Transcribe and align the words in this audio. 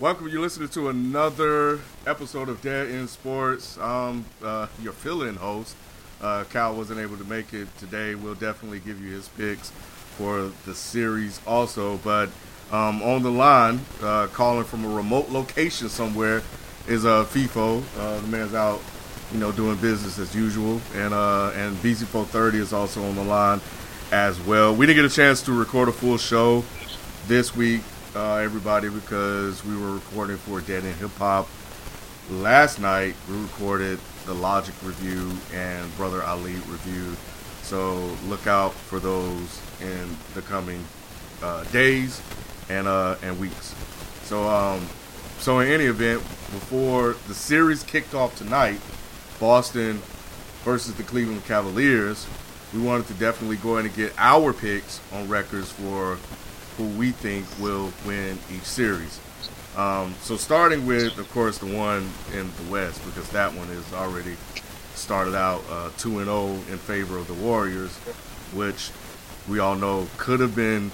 Welcome. 0.00 0.28
You're 0.28 0.42
listening 0.42 0.68
to 0.68 0.90
another 0.90 1.80
episode 2.06 2.48
of 2.48 2.62
Dead 2.62 2.88
End 2.88 3.10
Sports. 3.10 3.76
Um, 3.78 4.24
uh, 4.44 4.68
your 4.80 4.92
fill-in 4.92 5.34
host, 5.34 5.74
uh, 6.22 6.44
Cal, 6.52 6.76
wasn't 6.76 7.00
able 7.00 7.16
to 7.16 7.24
make 7.24 7.52
it 7.52 7.66
today. 7.78 8.14
We'll 8.14 8.36
definitely 8.36 8.78
give 8.78 9.02
you 9.02 9.10
his 9.10 9.26
picks 9.30 9.70
for 10.16 10.52
the 10.66 10.74
series 10.76 11.40
also. 11.48 11.96
But 11.96 12.28
um, 12.70 13.02
on 13.02 13.24
the 13.24 13.32
line, 13.32 13.80
uh, 14.00 14.28
calling 14.28 14.62
from 14.62 14.84
a 14.84 14.88
remote 14.88 15.30
location 15.30 15.88
somewhere, 15.88 16.44
is 16.86 17.04
uh, 17.04 17.24
FIFO. 17.24 17.82
Uh, 17.98 18.20
the 18.20 18.26
man's 18.28 18.54
out, 18.54 18.80
you 19.32 19.40
know, 19.40 19.50
doing 19.50 19.74
business 19.78 20.16
as 20.20 20.32
usual, 20.32 20.80
and 20.94 21.12
uh, 21.12 21.50
and 21.56 21.76
BC430 21.78 22.54
is 22.54 22.72
also 22.72 23.02
on 23.02 23.16
the 23.16 23.24
line 23.24 23.60
as 24.12 24.40
well. 24.42 24.76
We 24.76 24.86
didn't 24.86 25.02
get 25.02 25.10
a 25.10 25.14
chance 25.16 25.42
to 25.42 25.52
record 25.52 25.88
a 25.88 25.92
full 25.92 26.18
show 26.18 26.62
this 27.26 27.56
week 27.56 27.82
uh, 28.18 28.34
everybody, 28.38 28.88
because 28.88 29.64
we 29.64 29.76
were 29.76 29.94
recording 29.94 30.36
for 30.38 30.60
Dead 30.60 30.84
End 30.84 30.96
Hip 30.96 31.12
Hop. 31.18 31.48
Last 32.28 32.80
night, 32.80 33.14
we 33.30 33.36
recorded 33.36 34.00
the 34.26 34.34
Logic 34.34 34.74
review 34.82 35.30
and 35.54 35.96
Brother 35.96 36.24
Ali 36.24 36.54
review. 36.54 37.16
So 37.62 37.94
look 38.26 38.48
out 38.48 38.72
for 38.72 38.98
those 38.98 39.62
in 39.80 40.16
the 40.34 40.42
coming 40.42 40.84
uh, 41.44 41.62
days 41.64 42.20
and 42.68 42.88
uh, 42.88 43.14
and 43.22 43.38
weeks. 43.38 43.72
So 44.24 44.48
um, 44.48 44.84
so 45.38 45.60
in 45.60 45.68
any 45.68 45.84
event, 45.84 46.20
before 46.50 47.14
the 47.28 47.34
series 47.34 47.84
kicked 47.84 48.14
off 48.14 48.36
tonight, 48.36 48.80
Boston 49.38 50.02
versus 50.64 50.94
the 50.94 51.04
Cleveland 51.04 51.44
Cavaliers, 51.44 52.26
we 52.74 52.80
wanted 52.80 53.06
to 53.06 53.14
definitely 53.14 53.58
go 53.58 53.78
in 53.78 53.86
and 53.86 53.94
get 53.94 54.12
our 54.18 54.52
picks 54.52 55.00
on 55.12 55.28
records 55.28 55.70
for 55.70 56.18
who 56.78 56.84
we 56.96 57.10
think 57.10 57.44
will 57.60 57.92
win 58.06 58.38
each 58.50 58.62
series. 58.62 59.20
Um, 59.76 60.14
so 60.22 60.36
starting 60.36 60.86
with, 60.86 61.18
of 61.18 61.30
course, 61.30 61.58
the 61.58 61.66
one 61.66 62.08
in 62.32 62.50
the 62.56 62.70
West, 62.70 63.04
because 63.04 63.28
that 63.30 63.52
one 63.52 63.68
is 63.68 63.92
already 63.92 64.36
started 64.94 65.34
out 65.34 65.62
uh, 65.70 65.90
2 65.98 66.18
and 66.18 66.26
0 66.26 66.46
in 66.70 66.78
favor 66.78 67.18
of 67.18 67.26
the 67.26 67.34
Warriors, 67.34 67.94
which 68.54 68.90
we 69.48 69.58
all 69.58 69.76
know 69.76 70.08
could 70.16 70.40
have 70.40 70.54
been 70.54 70.90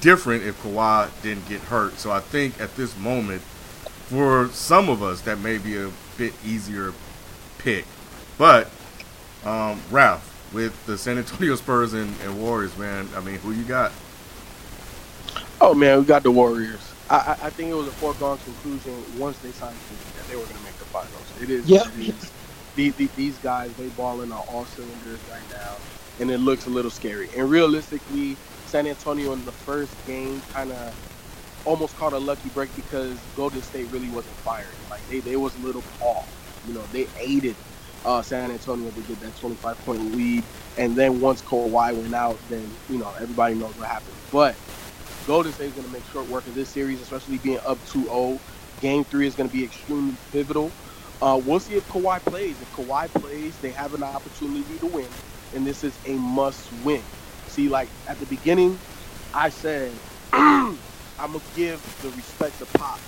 different 0.00 0.44
if 0.44 0.60
Kawhi 0.62 1.08
didn't 1.22 1.48
get 1.48 1.60
hurt. 1.60 1.98
So 1.98 2.10
I 2.10 2.20
think 2.20 2.60
at 2.60 2.74
this 2.74 2.98
moment, 2.98 3.42
for 3.42 4.48
some 4.48 4.88
of 4.88 5.02
us, 5.02 5.20
that 5.22 5.38
may 5.38 5.58
be 5.58 5.76
a 5.76 5.90
bit 6.18 6.32
easier 6.44 6.92
pick. 7.58 7.86
But 8.36 8.70
um, 9.44 9.80
Ralph, 9.90 10.28
with 10.52 10.86
the 10.86 10.98
San 10.98 11.18
Antonio 11.18 11.54
Spurs 11.56 11.92
and, 11.94 12.14
and 12.22 12.40
Warriors, 12.40 12.76
man, 12.76 13.08
I 13.14 13.20
mean, 13.20 13.36
who 13.36 13.52
you 13.52 13.64
got? 13.64 13.92
Oh 15.64 15.74
man, 15.74 16.00
we 16.00 16.04
got 16.04 16.24
the 16.24 16.30
Warriors. 16.32 16.80
I, 17.08 17.36
I 17.40 17.50
think 17.50 17.70
it 17.70 17.74
was 17.74 17.86
a 17.86 17.92
foregone 17.92 18.36
conclusion 18.38 19.00
once 19.16 19.38
they 19.38 19.52
signed 19.52 19.76
the 19.76 20.18
that 20.18 20.28
they 20.28 20.34
were 20.34 20.42
going 20.42 20.56
to 20.56 20.64
make 20.64 20.76
the 20.76 20.84
finals. 20.86 21.32
It 21.40 21.50
is. 21.50 21.70
Yep. 21.70 21.86
It 21.86 22.08
is. 22.08 22.32
These, 22.74 22.96
these, 22.96 23.10
these 23.12 23.38
guys, 23.38 23.72
they 23.74 23.86
balling 23.90 24.32
on 24.32 24.42
all 24.48 24.64
cylinders 24.64 25.20
right 25.30 25.50
now, 25.52 25.76
and 26.18 26.32
it 26.32 26.38
looks 26.38 26.66
a 26.66 26.70
little 26.70 26.90
scary. 26.90 27.28
And 27.36 27.48
realistically, 27.48 28.36
San 28.66 28.88
Antonio 28.88 29.34
in 29.34 29.44
the 29.44 29.52
first 29.52 29.94
game 30.04 30.42
kind 30.52 30.72
of 30.72 31.62
almost 31.64 31.96
caught 31.96 32.12
a 32.12 32.18
lucky 32.18 32.48
break 32.48 32.74
because 32.74 33.16
Golden 33.36 33.62
State 33.62 33.86
really 33.92 34.08
wasn't 34.08 34.34
firing. 34.38 34.66
Like 34.90 35.06
they, 35.08 35.20
they 35.20 35.36
was 35.36 35.54
a 35.54 35.60
little 35.60 35.84
off. 36.00 36.28
You 36.66 36.74
know, 36.74 36.82
they 36.90 37.06
aided 37.20 37.54
uh, 38.04 38.20
San 38.20 38.50
Antonio 38.50 38.90
to 38.90 39.00
get 39.02 39.20
that 39.20 39.36
25 39.36 39.84
point 39.84 40.16
lead, 40.16 40.42
and 40.76 40.96
then 40.96 41.20
once 41.20 41.40
Kawhi 41.40 41.96
went 41.96 42.14
out, 42.14 42.36
then 42.48 42.68
you 42.90 42.98
know 42.98 43.12
everybody 43.20 43.54
knows 43.54 43.76
what 43.78 43.86
happened. 43.86 44.16
But 44.32 44.56
Golden 45.26 45.52
State 45.52 45.66
is 45.66 45.72
going 45.74 45.86
to 45.86 45.92
make 45.92 46.04
short 46.12 46.28
work 46.28 46.46
of 46.46 46.54
this 46.54 46.68
series, 46.68 47.00
especially 47.00 47.38
being 47.38 47.58
up 47.64 47.78
2-0. 47.86 48.40
Game 48.80 49.04
three 49.04 49.26
is 49.26 49.36
going 49.36 49.48
to 49.48 49.54
be 49.54 49.62
extremely 49.62 50.16
pivotal. 50.32 50.72
Uh, 51.20 51.40
we'll 51.44 51.60
see 51.60 51.74
if 51.74 51.88
Kawhi 51.88 52.18
plays. 52.20 52.60
If 52.60 52.72
Kawhi 52.74 53.06
plays, 53.08 53.56
they 53.58 53.70
have 53.70 53.94
an 53.94 54.02
opportunity 54.02 54.76
to 54.78 54.86
win, 54.86 55.06
and 55.54 55.64
this 55.64 55.84
is 55.84 55.96
a 56.06 56.14
must-win. 56.14 57.02
See, 57.46 57.68
like 57.68 57.88
at 58.08 58.18
the 58.18 58.26
beginning, 58.26 58.76
I 59.32 59.48
said 59.50 59.92
I'm 60.32 60.76
gonna 61.18 61.40
give 61.54 61.80
the 62.02 62.08
respect 62.10 62.58
to 62.58 62.66
Pop, 62.78 62.98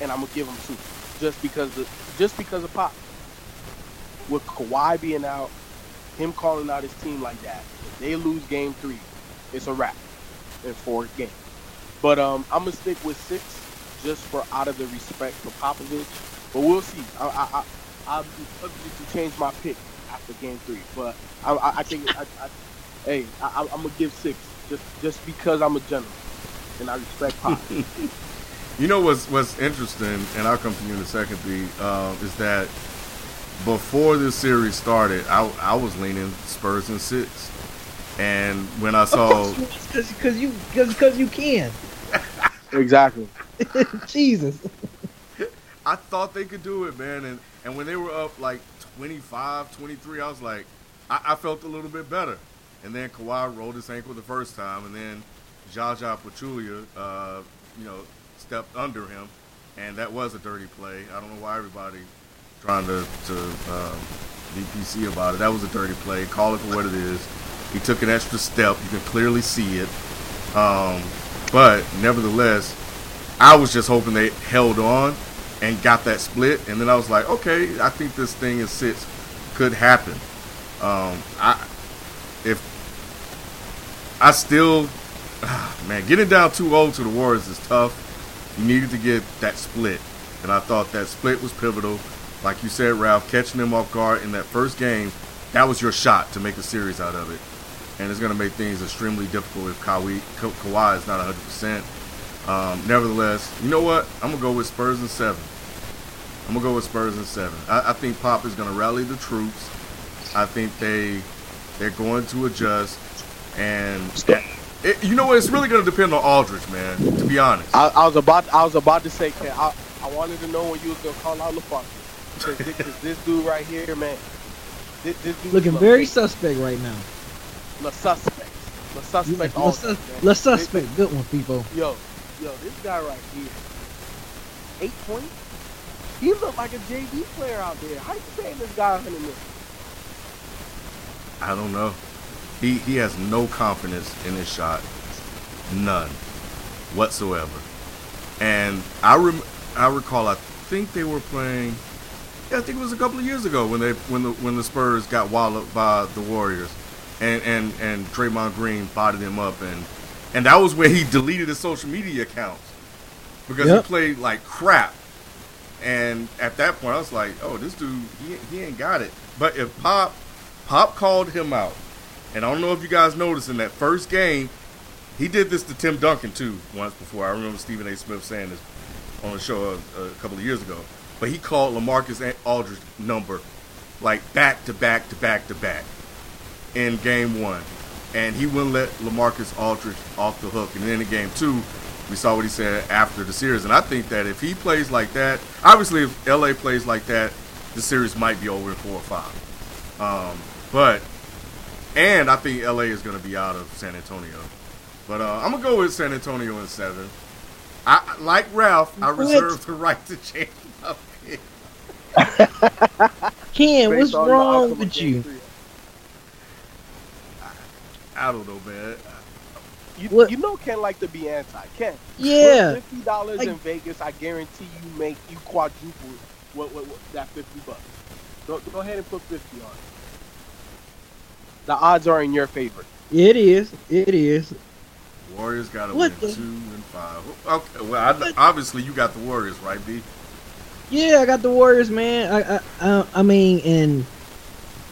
and 0.00 0.10
I'm 0.10 0.20
gonna 0.20 0.32
give 0.34 0.48
him 0.48 0.56
two, 0.66 0.76
just 1.20 1.42
because 1.42 1.70
just 2.16 2.36
because 2.38 2.64
of 2.64 2.72
Pop. 2.72 2.94
With 4.30 4.44
Kawhi 4.46 5.00
being 5.00 5.24
out, 5.24 5.50
him 6.16 6.32
calling 6.32 6.70
out 6.70 6.82
his 6.82 6.94
team 6.94 7.20
like 7.22 7.40
that, 7.42 7.60
if 7.60 7.98
they 8.00 8.16
lose 8.16 8.42
Game 8.46 8.72
three, 8.74 8.98
it's 9.52 9.66
a 9.66 9.72
wrap 9.72 9.94
in 10.64 10.74
four 10.74 11.06
games. 11.16 11.32
But 12.02 12.18
um, 12.18 12.44
I'm 12.52 12.60
gonna 12.60 12.72
stick 12.72 13.02
with 13.04 13.16
six 13.16 13.42
just 14.02 14.22
for 14.24 14.44
out 14.52 14.68
of 14.68 14.78
the 14.78 14.86
respect 14.86 15.34
for 15.36 15.50
Popovich. 15.62 16.52
But 16.52 16.60
we'll 16.60 16.82
see. 16.82 17.02
I 17.18 17.64
I, 18.06 18.20
I 18.20 18.22
be 18.22 19.04
to 19.06 19.12
change 19.12 19.38
my 19.38 19.50
pick 19.62 19.76
after 20.10 20.32
game 20.34 20.58
three. 20.58 20.80
But 20.94 21.14
I 21.44 21.54
I, 21.54 21.68
I 21.78 21.82
think 21.82 22.08
I, 22.16 22.22
I, 22.40 22.48
hey 23.04 23.26
I, 23.42 23.66
I'm 23.72 23.82
gonna 23.82 23.90
give 23.98 24.12
six 24.12 24.38
just 24.68 24.82
just 25.02 25.24
because 25.26 25.62
I'm 25.62 25.76
a 25.76 25.80
general 25.80 26.10
and 26.80 26.90
I 26.90 26.96
respect 26.96 27.40
Pop. 27.40 27.60
You 28.78 28.88
know 28.88 29.00
what's 29.00 29.30
what's 29.30 29.58
interesting, 29.58 30.20
and 30.36 30.46
I'll 30.46 30.58
come 30.58 30.74
to 30.74 30.84
you 30.84 30.92
in 30.92 31.00
a 31.00 31.04
second, 31.06 31.38
B, 31.46 31.66
uh, 31.80 32.14
is 32.20 32.36
that 32.36 32.68
before 33.64 34.18
this 34.18 34.34
series 34.34 34.74
started, 34.74 35.26
I, 35.28 35.50
I 35.62 35.74
was 35.74 35.98
leaning 35.98 36.30
Spurs 36.44 36.90
in 36.90 36.98
six. 36.98 37.50
And 38.18 38.66
when 38.80 38.94
I 38.94 39.04
saw 39.04 39.52
because 39.92 40.38
you 40.38 40.52
because 40.72 41.18
you 41.18 41.26
can. 41.26 41.70
exactly. 42.72 43.28
Jesus. 44.06 44.58
I 45.84 45.96
thought 45.96 46.34
they 46.34 46.44
could 46.44 46.62
do 46.62 46.84
it, 46.84 46.98
man. 46.98 47.24
And 47.24 47.38
and 47.64 47.76
when 47.76 47.86
they 47.86 47.96
were 47.96 48.10
up 48.10 48.38
like 48.40 48.60
25, 48.96 49.76
23, 49.76 50.20
I 50.20 50.28
was 50.28 50.40
like, 50.40 50.66
I, 51.10 51.20
I 51.28 51.34
felt 51.34 51.62
a 51.64 51.68
little 51.68 51.90
bit 51.90 52.08
better. 52.08 52.38
And 52.84 52.94
then 52.94 53.10
Kawhi 53.10 53.56
rolled 53.56 53.74
his 53.74 53.90
ankle 53.90 54.14
the 54.14 54.22
first 54.22 54.54
time, 54.56 54.86
and 54.86 54.94
then 54.94 55.22
Zaza 55.72 56.18
Pachulia, 56.24 56.84
uh, 56.96 57.42
you 57.78 57.84
know, 57.84 58.00
stepped 58.38 58.74
under 58.76 59.06
him, 59.06 59.28
and 59.76 59.96
that 59.96 60.12
was 60.12 60.34
a 60.34 60.38
dirty 60.38 60.66
play. 60.66 61.04
I 61.12 61.20
don't 61.20 61.34
know 61.34 61.42
why 61.42 61.58
everybody 61.58 61.98
trying 62.62 62.86
to 62.86 63.04
to 63.26 63.34
um, 63.70 63.98
be 64.54 64.62
PC 64.74 65.10
about 65.12 65.34
it. 65.34 65.38
That 65.38 65.52
was 65.52 65.64
a 65.64 65.68
dirty 65.68 65.94
play. 65.94 66.24
Call 66.26 66.54
it 66.54 66.58
for 66.58 66.76
what 66.76 66.86
it 66.86 66.94
is. 66.94 67.26
He 67.72 67.78
took 67.80 68.02
an 68.02 68.10
extra 68.10 68.38
step. 68.38 68.76
You 68.84 68.90
can 68.90 69.00
clearly 69.00 69.40
see 69.40 69.78
it. 69.78 69.88
Um, 70.56 71.02
but 71.52 71.84
nevertheless, 72.00 72.74
I 73.38 73.56
was 73.56 73.72
just 73.72 73.88
hoping 73.88 74.14
they 74.14 74.30
held 74.30 74.78
on 74.78 75.14
and 75.62 75.80
got 75.82 76.04
that 76.04 76.20
split. 76.20 76.68
And 76.68 76.80
then 76.80 76.88
I 76.88 76.96
was 76.96 77.10
like, 77.10 77.28
okay, 77.28 77.80
I 77.80 77.90
think 77.90 78.14
this 78.14 78.34
thing 78.34 78.60
in 78.60 78.66
six 78.66 79.06
could 79.54 79.72
happen. 79.72 80.14
Um, 80.82 81.22
I 81.38 81.66
if 82.44 82.60
I 84.20 84.30
still, 84.30 84.88
man, 85.88 86.06
getting 86.06 86.28
down 86.28 86.50
2-0 86.50 86.94
to 86.96 87.02
the 87.02 87.08
Warriors 87.08 87.48
is 87.48 87.58
tough. 87.66 88.02
You 88.58 88.64
needed 88.64 88.90
to 88.90 88.98
get 88.98 89.22
that 89.40 89.56
split, 89.56 90.00
and 90.42 90.50
I 90.50 90.60
thought 90.60 90.92
that 90.92 91.06
split 91.06 91.42
was 91.42 91.52
pivotal. 91.52 91.98
Like 92.42 92.62
you 92.62 92.68
said, 92.68 92.94
Ralph, 92.94 93.30
catching 93.30 93.60
them 93.60 93.74
off 93.74 93.92
guard 93.92 94.22
in 94.22 94.32
that 94.32 94.44
first 94.44 94.78
game, 94.78 95.12
that 95.52 95.66
was 95.66 95.82
your 95.82 95.92
shot 95.92 96.32
to 96.32 96.40
make 96.40 96.56
a 96.56 96.62
series 96.62 97.00
out 97.00 97.14
of 97.14 97.30
it. 97.30 97.40
And 97.98 98.10
it's 98.10 98.20
going 98.20 98.32
to 98.32 98.38
make 98.38 98.52
things 98.52 98.82
extremely 98.82 99.26
difficult 99.26 99.70
if 99.70 99.80
Kawhi, 99.82 100.20
Ka- 100.38 100.50
Kawhi 100.62 100.98
is 100.98 101.06
not 101.06 101.20
100%. 101.24 101.82
Um, 102.48 102.80
nevertheless, 102.86 103.52
you 103.62 103.68
know 103.68 103.82
what? 103.82 104.06
I'm 104.22 104.30
gonna 104.30 104.40
go 104.40 104.52
with 104.52 104.68
Spurs 104.68 105.00
and 105.00 105.10
seven. 105.10 105.42
I'm 106.46 106.54
gonna 106.54 106.64
go 106.64 106.74
with 106.76 106.84
Spurs 106.84 107.16
and 107.16 107.26
seven. 107.26 107.58
I, 107.68 107.90
I 107.90 107.92
think 107.92 108.20
Pop 108.20 108.44
is 108.44 108.54
gonna 108.54 108.70
rally 108.70 109.02
the 109.02 109.16
troops. 109.16 109.68
I 110.36 110.46
think 110.46 110.70
they 110.78 111.20
they're 111.80 111.90
going 111.90 112.24
to 112.26 112.46
adjust, 112.46 113.00
and 113.58 114.00
it, 114.84 115.02
you 115.02 115.16
know 115.16 115.26
what? 115.26 115.38
It's 115.38 115.50
really 115.50 115.68
gonna 115.68 115.84
depend 115.84 116.14
on 116.14 116.22
Aldridge, 116.22 116.68
man. 116.70 116.96
To 117.18 117.24
be 117.24 117.40
honest, 117.40 117.74
I, 117.74 117.88
I 117.88 118.06
was 118.06 118.14
about 118.14 118.48
I 118.54 118.62
was 118.62 118.76
about 118.76 119.02
to 119.02 119.10
say, 119.10 119.32
Ken, 119.32 119.50
I, 119.56 119.74
I 120.02 120.08
wanted 120.14 120.38
to 120.38 120.46
know 120.46 120.70
when 120.70 120.80
you 120.82 120.90
was 120.90 120.98
gonna 120.98 121.16
call 121.18 121.42
out 121.42 121.52
LaFontaine. 121.52 121.90
Because 122.36 122.58
this, 122.58 122.76
'cause 122.76 123.00
this 123.00 123.24
dude 123.24 123.44
right 123.44 123.66
here, 123.66 123.96
man, 123.96 124.16
this, 125.02 125.20
this 125.22 125.34
dude 125.42 125.52
Looking 125.52 125.72
very 125.72 126.06
suspect 126.06 126.60
right 126.60 126.78
now. 126.80 126.94
La 127.82 127.90
suspect. 127.90 128.50
La 128.94 129.02
suspect. 129.02 129.56
La, 129.56 129.62
all 129.62 129.72
sus- 129.72 129.96
that, 129.98 130.12
man. 130.12 130.24
La 130.24 130.32
suspect. 130.32 130.96
Good 130.96 131.12
one, 131.12 131.24
people. 131.24 131.64
Yo, 131.74 131.94
yo, 132.42 132.52
this 132.62 132.72
guy 132.82 133.00
right 133.00 133.18
here, 133.34 133.48
eight 134.80 134.92
points. 135.06 135.32
He 136.20 136.32
looked 136.32 136.56
like 136.56 136.72
a 136.72 136.78
JV 136.78 137.22
player 137.36 137.58
out 137.58 137.78
there. 137.82 137.98
How 138.00 138.14
you 138.14 138.20
paying 138.40 138.56
this 138.58 138.72
guy 138.74 138.92
100 138.92 139.12
million? 139.12 139.34
I 141.42 141.54
don't 141.54 141.72
know. 141.72 141.92
He 142.60 142.78
he 142.78 142.96
has 142.96 143.16
no 143.18 143.46
confidence 143.48 144.14
in 144.26 144.32
his 144.34 144.50
shot, 144.50 144.80
none 145.74 146.08
whatsoever. 146.94 147.52
And 148.40 148.82
I 149.02 149.16
rem- 149.16 149.42
I 149.76 149.88
recall 149.94 150.26
I 150.26 150.34
think 150.34 150.92
they 150.94 151.04
were 151.04 151.20
playing. 151.20 151.74
Yeah, 152.50 152.58
I 152.58 152.60
think 152.62 152.78
it 152.78 152.80
was 152.80 152.92
a 152.92 152.96
couple 152.96 153.18
of 153.18 153.26
years 153.26 153.44
ago 153.44 153.66
when 153.66 153.80
they 153.80 153.92
when 154.08 154.22
the 154.22 154.30
when 154.32 154.56
the 154.56 154.64
Spurs 154.64 155.06
got 155.06 155.30
walloped 155.30 155.72
by 155.74 156.06
the 156.14 156.22
Warriors, 156.22 156.70
and 157.20 157.42
and 157.42 157.72
and 157.80 158.06
Draymond 158.06 158.54
Green 158.54 158.86
bodied 158.94 159.20
him 159.22 159.38
up, 159.38 159.60
and 159.62 159.84
and 160.34 160.46
that 160.46 160.56
was 160.56 160.74
where 160.74 160.88
he 160.88 161.04
deleted 161.10 161.48
his 161.48 161.58
social 161.58 161.88
media 161.88 162.22
accounts 162.22 162.62
because 163.48 163.66
Yep. 163.66 163.84
he 163.84 163.88
played 163.88 164.18
like 164.18 164.44
crap. 164.44 164.94
And 165.84 166.28
at 166.40 166.56
that 166.56 166.80
point, 166.80 166.94
I 166.94 166.98
was 166.98 167.12
like, 167.12 167.32
"Oh, 167.42 167.58
this 167.58 167.74
dude, 167.74 168.02
he, 168.26 168.34
he 168.50 168.62
ain't 168.62 168.78
got 168.78 169.02
it." 169.02 169.12
But 169.38 169.56
if 169.58 169.76
Pop, 169.82 170.14
Pop 170.66 170.96
called 170.96 171.30
him 171.30 171.52
out, 171.52 171.74
and 172.34 172.44
I 172.44 172.50
don't 172.50 172.60
know 172.62 172.72
if 172.72 172.82
you 172.82 172.88
guys 172.88 173.14
noticed 173.14 173.50
in 173.50 173.58
that 173.58 173.70
first 173.72 174.08
game, 174.08 174.48
he 175.18 175.28
did 175.28 175.50
this 175.50 175.62
to 175.64 175.74
Tim 175.74 175.98
Duncan 175.98 176.32
too 176.32 176.58
once 176.74 176.94
before. 176.94 177.26
I 177.26 177.30
remember 177.30 177.58
Stephen 177.58 177.86
A. 177.86 177.94
Smith 177.96 178.24
saying 178.24 178.50
this 178.50 178.60
on 179.22 179.32
the 179.34 179.38
show 179.38 179.78
a, 179.98 180.02
a 180.02 180.10
couple 180.22 180.38
of 180.38 180.44
years 180.44 180.62
ago. 180.62 180.78
But 181.20 181.28
he 181.28 181.38
called 181.38 181.74
Lamarcus 181.74 182.34
Aldridge 182.44 182.78
number 182.98 183.40
like 184.00 184.20
back 184.34 184.64
to 184.66 184.74
back 184.74 185.08
to 185.10 185.16
back 185.16 185.46
to 185.48 185.54
back 185.54 185.84
in 186.76 186.96
game 186.98 187.40
one, 187.40 187.62
and 188.14 188.36
he 188.36 188.46
wouldn't 188.46 188.72
let 188.72 188.88
Lamarcus 189.00 189.58
Aldridge 189.58 189.96
off 190.18 190.40
the 190.40 190.48
hook. 190.48 190.74
And 190.76 190.84
then 190.84 191.00
in 191.00 191.08
game 191.08 191.30
two, 191.34 191.54
we 192.08 192.16
saw 192.16 192.36
what 192.36 192.42
he 192.44 192.48
said 192.48 192.88
after 192.90 193.24
the 193.24 193.32
series. 193.32 193.64
And 193.64 193.72
I 193.72 193.80
think 193.80 194.08
that 194.10 194.26
if 194.26 194.40
he 194.40 194.54
plays 194.54 194.90
like 194.90 195.12
that, 195.14 195.40
obviously 195.64 196.02
if 196.04 196.26
LA 196.26 196.52
plays 196.52 196.86
like 196.86 197.06
that, 197.06 197.32
the 197.74 197.82
series 197.82 198.16
might 198.16 198.40
be 198.40 198.48
over 198.48 198.70
in 198.70 198.76
four 198.76 198.94
or 198.94 199.00
five. 199.00 200.00
Um, 200.00 200.38
but 200.72 201.02
and 201.96 202.30
I 202.30 202.36
think 202.36 202.62
LA 202.62 202.80
is 202.92 203.02
going 203.02 203.16
to 203.18 203.24
be 203.26 203.36
out 203.36 203.56
of 203.56 203.66
San 203.72 203.96
Antonio. 203.96 204.38
But 205.08 205.20
uh, 205.20 205.40
I'm 205.42 205.50
gonna 205.52 205.62
go 205.62 205.78
with 205.78 205.92
San 205.92 206.12
Antonio 206.12 206.58
in 206.58 206.66
seven. 206.66 207.08
I 207.86 208.16
like 208.20 208.46
Ralph. 208.52 209.00
I 209.00 209.10
reserve 209.10 209.64
the 209.64 209.72
right 209.72 210.04
to 210.06 210.16
change 210.16 210.50
my 210.82 210.94
pick. 211.24 211.40
Ken, 213.54 213.90
Based 213.90 214.12
what's 214.12 214.14
wrong 214.14 214.76
with 214.78 215.00
you? 215.00 215.22
three. 215.22 215.35
I 218.16 218.32
don't 218.32 218.46
know, 218.46 218.60
man. 218.70 218.96
You, 219.98 220.08
What- 220.10 220.30
you 220.30 220.36
know 220.36 220.56
Ken 220.56 220.80
like 220.80 220.98
to 221.00 221.08
be 221.08 221.28
anti. 221.28 221.64
Ken. 221.78 221.94
Yeah. 222.18 222.74
Fifty 222.74 222.96
dollars 222.98 223.38
Like- 223.38 223.48
in 223.48 223.56
Vegas, 223.56 224.00
I 224.00 224.10
guarantee 224.12 224.64
you 224.82 224.98
make 224.98 225.16
you 225.30 225.36
quadruple 225.44 226.10
what, 226.54 226.72
what, 226.72 226.86
what 226.86 226.98
that 227.12 227.28
fifty 227.28 227.60
bucks. 227.60 227.80
Go, 228.46 228.58
go 228.72 228.80
ahead 228.80 228.98
and 228.98 229.08
put 229.08 229.22
fifty 229.22 229.60
on 229.60 229.66
it. 229.70 229.76
The 231.66 231.74
odds 231.74 232.06
are 232.06 232.22
in 232.22 232.32
your 232.32 232.46
favor. 232.46 232.84
It 233.10 233.36
is. 233.36 233.72
It 233.90 234.14
is. 234.14 234.54
Warriors 235.36 235.68
got 235.68 235.86
to 235.88 235.94
win 235.94 236.12
the- 236.20 236.32
two 236.32 236.42
and 236.42 236.84
five. 236.84 237.22
Okay, 237.46 237.86
well, 237.86 238.22
I, 238.22 238.32
obviously 238.36 238.82
you 238.82 238.92
got 238.92 239.12
the 239.14 239.20
Warriors, 239.20 239.58
right, 239.60 239.84
B? 239.86 240.02
Yeah, 240.90 241.18
I 241.20 241.26
got 241.26 241.42
the 241.42 241.50
Warriors, 241.50 241.90
man. 241.90 242.32
I, 242.32 242.56
I, 242.56 242.60
I, 242.80 243.06
I 243.16 243.22
mean, 243.22 243.60
and 243.64 244.06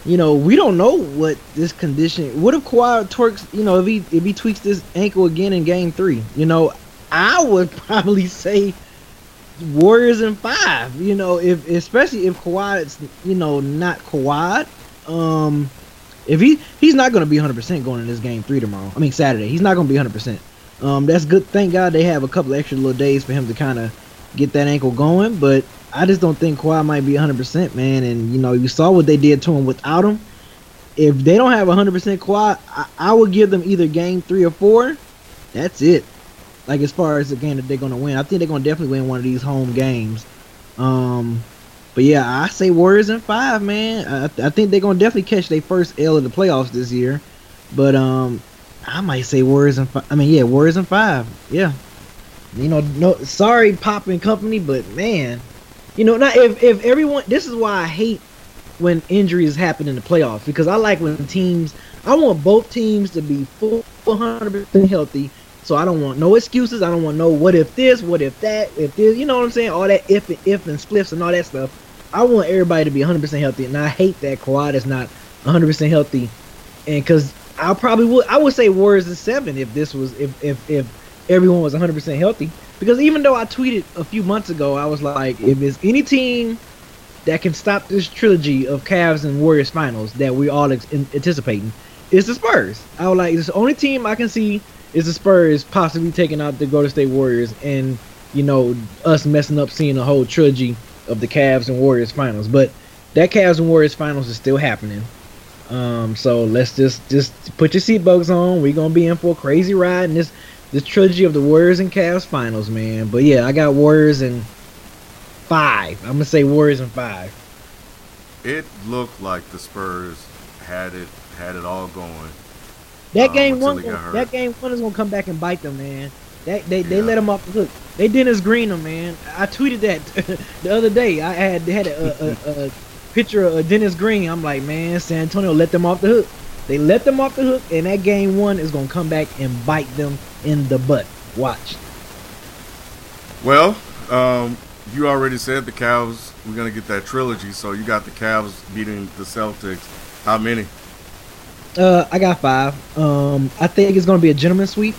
you 0.06 0.16
know, 0.16 0.34
we 0.34 0.56
don't 0.56 0.76
know 0.76 0.98
what 0.98 1.38
this 1.54 1.72
condition. 1.72 2.42
What 2.42 2.54
if 2.54 2.64
Kawhi 2.64 3.04
twerks? 3.08 3.52
You 3.54 3.64
know, 3.64 3.80
if 3.80 3.86
he 3.86 3.96
if 4.16 4.22
he 4.24 4.32
tweaks 4.32 4.60
this 4.60 4.82
ankle 4.94 5.24
again 5.24 5.52
in 5.52 5.64
Game 5.64 5.92
Three, 5.92 6.22
you 6.36 6.46
know, 6.46 6.72
I 7.10 7.42
would 7.42 7.70
probably 7.72 8.26
say 8.26 8.74
Warriors 9.72 10.20
in 10.20 10.34
five. 10.36 11.00
You 11.00 11.14
know, 11.14 11.38
if 11.38 11.68
especially 11.68 12.26
if 12.26 12.36
Kawhi 12.42 12.82
is 12.82 12.98
you 13.24 13.34
know 13.34 13.60
not 13.60 13.98
Kawhi, 14.00 14.66
um, 15.08 15.70
if 16.26 16.40
he 16.40 16.56
he's 16.80 16.94
not 16.94 17.12
going 17.12 17.24
to 17.24 17.30
be 17.30 17.38
100 17.38 17.54
percent 17.54 17.84
going 17.84 18.00
in 18.00 18.06
this 18.06 18.20
Game 18.20 18.42
Three 18.42 18.60
tomorrow. 18.60 18.92
I 18.94 18.98
mean 18.98 19.12
Saturday, 19.12 19.48
he's 19.48 19.62
not 19.62 19.74
going 19.74 19.86
to 19.86 19.92
be 19.92 19.96
100 19.96 20.12
percent. 20.12 20.40
Um, 20.82 21.06
that's 21.06 21.24
good. 21.24 21.46
Thank 21.46 21.72
God 21.72 21.94
they 21.94 22.02
have 22.02 22.24
a 22.24 22.28
couple 22.28 22.52
extra 22.52 22.76
little 22.76 22.92
days 22.92 23.24
for 23.24 23.32
him 23.32 23.46
to 23.46 23.54
kind 23.54 23.78
of 23.78 24.30
get 24.36 24.52
that 24.52 24.66
ankle 24.66 24.90
going, 24.90 25.36
but 25.38 25.64
I 25.94 26.06
just 26.06 26.20
don't 26.20 26.36
think 26.36 26.58
Kawhi 26.58 26.84
might 26.84 27.06
be 27.06 27.12
100%, 27.12 27.74
man. 27.74 28.02
And, 28.02 28.32
you 28.32 28.40
know, 28.40 28.52
you 28.52 28.66
saw 28.66 28.90
what 28.90 29.06
they 29.06 29.16
did 29.16 29.42
to 29.42 29.52
him 29.52 29.64
without 29.64 30.04
him. 30.04 30.18
If 30.96 31.16
they 31.16 31.36
don't 31.36 31.52
have 31.52 31.68
100% 31.68 32.18
Kawhi, 32.18 32.58
I, 32.68 32.86
I 32.98 33.12
would 33.12 33.32
give 33.32 33.50
them 33.50 33.62
either 33.64 33.86
game 33.86 34.20
three 34.20 34.44
or 34.44 34.50
four. 34.50 34.96
That's 35.52 35.82
it. 35.82 36.04
Like, 36.66 36.80
as 36.80 36.90
far 36.90 37.18
as 37.18 37.30
the 37.30 37.36
game 37.36 37.56
that 37.56 37.68
they're 37.68 37.76
going 37.76 37.92
to 37.92 37.96
win, 37.96 38.16
I 38.16 38.24
think 38.24 38.40
they're 38.40 38.48
going 38.48 38.64
to 38.64 38.68
definitely 38.68 38.98
win 38.98 39.08
one 39.08 39.18
of 39.18 39.24
these 39.24 39.42
home 39.42 39.72
games. 39.72 40.26
Um, 40.78 41.42
but 41.94 42.02
yeah, 42.02 42.42
I 42.42 42.48
say 42.48 42.70
Warriors 42.70 43.08
in 43.08 43.20
five, 43.20 43.62
man. 43.62 44.06
I, 44.08 44.24
I 44.46 44.50
think 44.50 44.70
they're 44.70 44.80
going 44.80 44.98
to 44.98 45.04
definitely 45.04 45.28
catch 45.28 45.48
their 45.48 45.62
first 45.62 46.00
L 46.00 46.16
of 46.16 46.24
the 46.24 46.30
playoffs 46.30 46.70
this 46.70 46.90
year. 46.90 47.20
But 47.76 47.94
um, 47.94 48.42
I 48.84 49.00
might 49.00 49.22
say 49.22 49.42
Warriors 49.42 49.78
in 49.78 49.86
five. 49.86 50.10
I 50.10 50.16
mean, 50.16 50.30
yeah, 50.30 50.42
Warriors 50.42 50.76
in 50.76 50.84
five. 50.84 51.26
Yeah. 51.50 51.72
You 52.56 52.68
know, 52.68 52.80
no, 52.80 53.14
sorry, 53.18 53.76
Pop 53.76 54.06
and 54.06 54.22
company, 54.22 54.58
but 54.58 54.86
man, 54.90 55.40
you 55.96 56.04
know, 56.04 56.16
not 56.16 56.36
if 56.36 56.62
if 56.62 56.84
everyone. 56.84 57.24
This 57.26 57.46
is 57.46 57.54
why 57.54 57.82
I 57.82 57.86
hate 57.86 58.20
when 58.78 59.02
injuries 59.08 59.54
happen 59.54 59.86
in 59.86 59.94
the 59.94 60.00
playoffs 60.00 60.44
because 60.44 60.66
I 60.66 60.76
like 60.76 61.00
when 61.00 61.26
teams. 61.26 61.74
I 62.04 62.14
want 62.16 62.44
both 62.44 62.70
teams 62.70 63.10
to 63.12 63.22
be 63.22 63.44
full 63.44 63.84
100 64.04 64.50
percent 64.50 64.90
healthy. 64.90 65.30
So 65.62 65.76
I 65.76 65.84
don't 65.86 66.02
want 66.02 66.18
no 66.18 66.34
excuses. 66.34 66.82
I 66.82 66.90
don't 66.90 67.02
want 67.02 67.16
no 67.16 67.28
what 67.28 67.54
if 67.54 67.74
this, 67.74 68.02
what 68.02 68.20
if 68.20 68.38
that, 68.40 68.70
if 68.76 68.94
this. 68.96 69.16
You 69.16 69.24
know 69.24 69.38
what 69.38 69.44
I'm 69.44 69.50
saying? 69.50 69.70
All 69.70 69.88
that 69.88 70.08
if 70.10 70.28
and 70.28 70.38
if 70.44 70.66
and 70.66 70.78
spliffs 70.78 71.12
and 71.12 71.22
all 71.22 71.32
that 71.32 71.46
stuff. 71.46 71.80
I 72.12 72.22
want 72.22 72.48
everybody 72.48 72.84
to 72.84 72.90
be 72.90 73.00
100 73.00 73.20
percent 73.20 73.40
healthy, 73.40 73.64
and 73.64 73.76
I 73.76 73.88
hate 73.88 74.20
that 74.20 74.38
Kawhi 74.38 74.74
is 74.74 74.86
not 74.86 75.08
100 75.44 75.66
percent 75.66 75.90
healthy. 75.90 76.28
And 76.86 77.02
because 77.02 77.32
I 77.58 77.72
probably 77.74 78.06
would, 78.06 78.26
I 78.26 78.38
would 78.38 78.54
say 78.54 78.68
Warriors 78.68 79.06
is 79.06 79.18
seven 79.18 79.56
if 79.56 79.72
this 79.74 79.94
was 79.94 80.18
if 80.20 80.42
if 80.44 80.70
if 80.70 80.86
everyone 81.30 81.62
was 81.62 81.72
100 81.72 81.92
percent 81.94 82.18
healthy. 82.18 82.50
Because 82.78 83.00
even 83.00 83.22
though 83.22 83.34
I 83.34 83.44
tweeted 83.44 83.84
a 83.96 84.04
few 84.04 84.22
months 84.22 84.50
ago, 84.50 84.74
I 84.76 84.86
was 84.86 85.02
like, 85.02 85.40
if 85.40 85.58
there's 85.58 85.78
any 85.82 86.02
team 86.02 86.58
that 87.24 87.40
can 87.42 87.54
stop 87.54 87.88
this 87.88 88.08
trilogy 88.08 88.66
of 88.66 88.84
Cavs 88.84 89.24
and 89.24 89.40
Warriors 89.40 89.70
finals 89.70 90.12
that 90.14 90.34
we 90.34 90.48
all 90.48 90.72
ex- 90.72 90.86
anticipating, 90.92 91.72
it's 92.10 92.26
the 92.26 92.34
Spurs. 92.34 92.88
I 92.98 93.08
was 93.08 93.16
like, 93.18 93.34
it's 93.34 93.46
the 93.46 93.52
only 93.54 93.74
team 93.74 94.06
I 94.06 94.14
can 94.14 94.28
see 94.28 94.64
is 94.92 95.06
the 95.06 95.12
Spurs 95.12 95.64
possibly 95.64 96.12
taking 96.12 96.40
out 96.40 96.58
the 96.58 96.66
Golden 96.66 96.90
State 96.90 97.06
Warriors, 97.06 97.52
and 97.62 97.98
you 98.32 98.42
know 98.42 98.74
us 99.04 99.26
messing 99.26 99.58
up 99.58 99.70
seeing 99.70 99.96
the 99.96 100.04
whole 100.04 100.24
trilogy 100.26 100.76
of 101.06 101.20
the 101.20 101.28
Cavs 101.28 101.68
and 101.68 101.78
Warriors 101.78 102.12
finals. 102.12 102.48
But 102.48 102.70
that 103.14 103.30
Cavs 103.30 103.58
and 103.58 103.68
Warriors 103.68 103.94
finals 103.94 104.28
is 104.28 104.36
still 104.36 104.56
happening. 104.56 105.10
Um, 105.68 106.14
so 106.14 106.44
let's 106.44 106.76
just 106.76 107.08
just 107.08 107.56
put 107.56 107.74
your 107.74 107.80
seatbelts 107.80 108.34
on. 108.34 108.60
We're 108.60 108.74
gonna 108.74 108.94
be 108.94 109.06
in 109.06 109.16
for 109.16 109.32
a 109.32 109.36
crazy 109.36 109.74
ride 109.74 110.04
in 110.04 110.14
this 110.14 110.32
this 110.74 110.82
trilogy 110.84 111.22
of 111.22 111.32
the 111.32 111.40
Warriors 111.40 111.78
and 111.78 111.90
Cavs 111.90 112.26
finals, 112.26 112.68
man. 112.68 113.06
But 113.06 113.22
yeah, 113.22 113.46
I 113.46 113.52
got 113.52 113.74
Warriors 113.74 114.22
in 114.22 114.40
five. 115.48 116.02
I'm 116.04 116.14
gonna 116.14 116.24
say 116.24 116.42
Warriors 116.42 116.80
in 116.80 116.88
five. 116.88 117.32
It 118.42 118.64
looked 118.86 119.22
like 119.22 119.48
the 119.50 119.58
Spurs 119.58 120.26
had 120.66 120.92
it 120.94 121.06
had 121.38 121.54
it 121.54 121.64
all 121.64 121.86
going. 121.88 122.28
That 123.12 123.30
Um, 123.30 123.34
game 123.36 123.60
one, 123.60 123.78
he 123.78 123.84
got 123.84 124.00
hurt. 124.00 124.12
that 124.14 124.32
game 124.32 124.52
one 124.54 124.72
is 124.72 124.80
gonna 124.80 124.94
come 124.94 125.08
back 125.08 125.28
and 125.28 125.38
bite 125.40 125.62
them, 125.62 125.78
man. 125.78 126.10
That 126.44 126.66
they, 126.68 126.82
they 126.82 127.00
let 127.00 127.14
them 127.14 127.30
off 127.30 127.46
the 127.46 127.52
hook. 127.52 127.70
They 127.96 128.08
Dennis 128.08 128.40
Green 128.40 128.68
them, 128.68 128.82
man. 128.82 129.16
I 129.36 129.46
tweeted 129.46 129.80
that 129.80 130.04
the 130.64 130.74
other 130.74 130.90
day. 130.90 131.20
I 131.22 131.32
had 131.32 131.62
had 131.62 131.86
a, 131.86 132.24
a, 132.24 132.50
a, 132.50 132.66
a 132.66 132.70
picture 133.14 133.44
of 133.44 133.68
Dennis 133.68 133.94
Green. 133.94 134.28
I'm 134.28 134.42
like, 134.42 134.62
man, 134.64 134.98
San 134.98 135.22
Antonio 135.22 135.52
let 135.52 135.70
them 135.70 135.86
off 135.86 136.00
the 136.00 136.08
hook. 136.08 136.26
They 136.66 136.78
let 136.78 137.04
them 137.04 137.20
off 137.20 137.36
the 137.36 137.42
hook, 137.42 137.62
and 137.70 137.86
that 137.86 138.02
game 138.02 138.38
one 138.38 138.58
is 138.58 138.70
gonna 138.70 138.88
come 138.88 139.08
back 139.08 139.28
and 139.38 139.66
bite 139.66 139.88
them 139.96 140.18
in 140.44 140.66
the 140.68 140.78
butt. 140.78 141.06
Watch. 141.36 141.76
Well, 143.44 143.76
um, 144.10 144.56
you 144.94 145.06
already 145.06 145.36
said 145.36 145.66
the 145.66 145.72
Cavs. 145.72 146.32
We're 146.46 146.56
gonna 146.56 146.70
get 146.70 146.86
that 146.88 147.04
trilogy, 147.04 147.52
so 147.52 147.72
you 147.72 147.84
got 147.84 148.04
the 148.04 148.10
Cavs 148.12 148.52
beating 148.74 149.06
the 149.18 149.24
Celtics. 149.24 149.86
How 150.24 150.38
many? 150.38 150.66
Uh, 151.76 152.06
I 152.10 152.18
got 152.18 152.38
five. 152.38 152.98
Um, 152.98 153.50
I 153.60 153.66
think 153.66 153.96
it's 153.96 154.06
gonna 154.06 154.18
be 154.18 154.30
a 154.30 154.34
gentleman 154.34 154.66
sweep. 154.66 154.94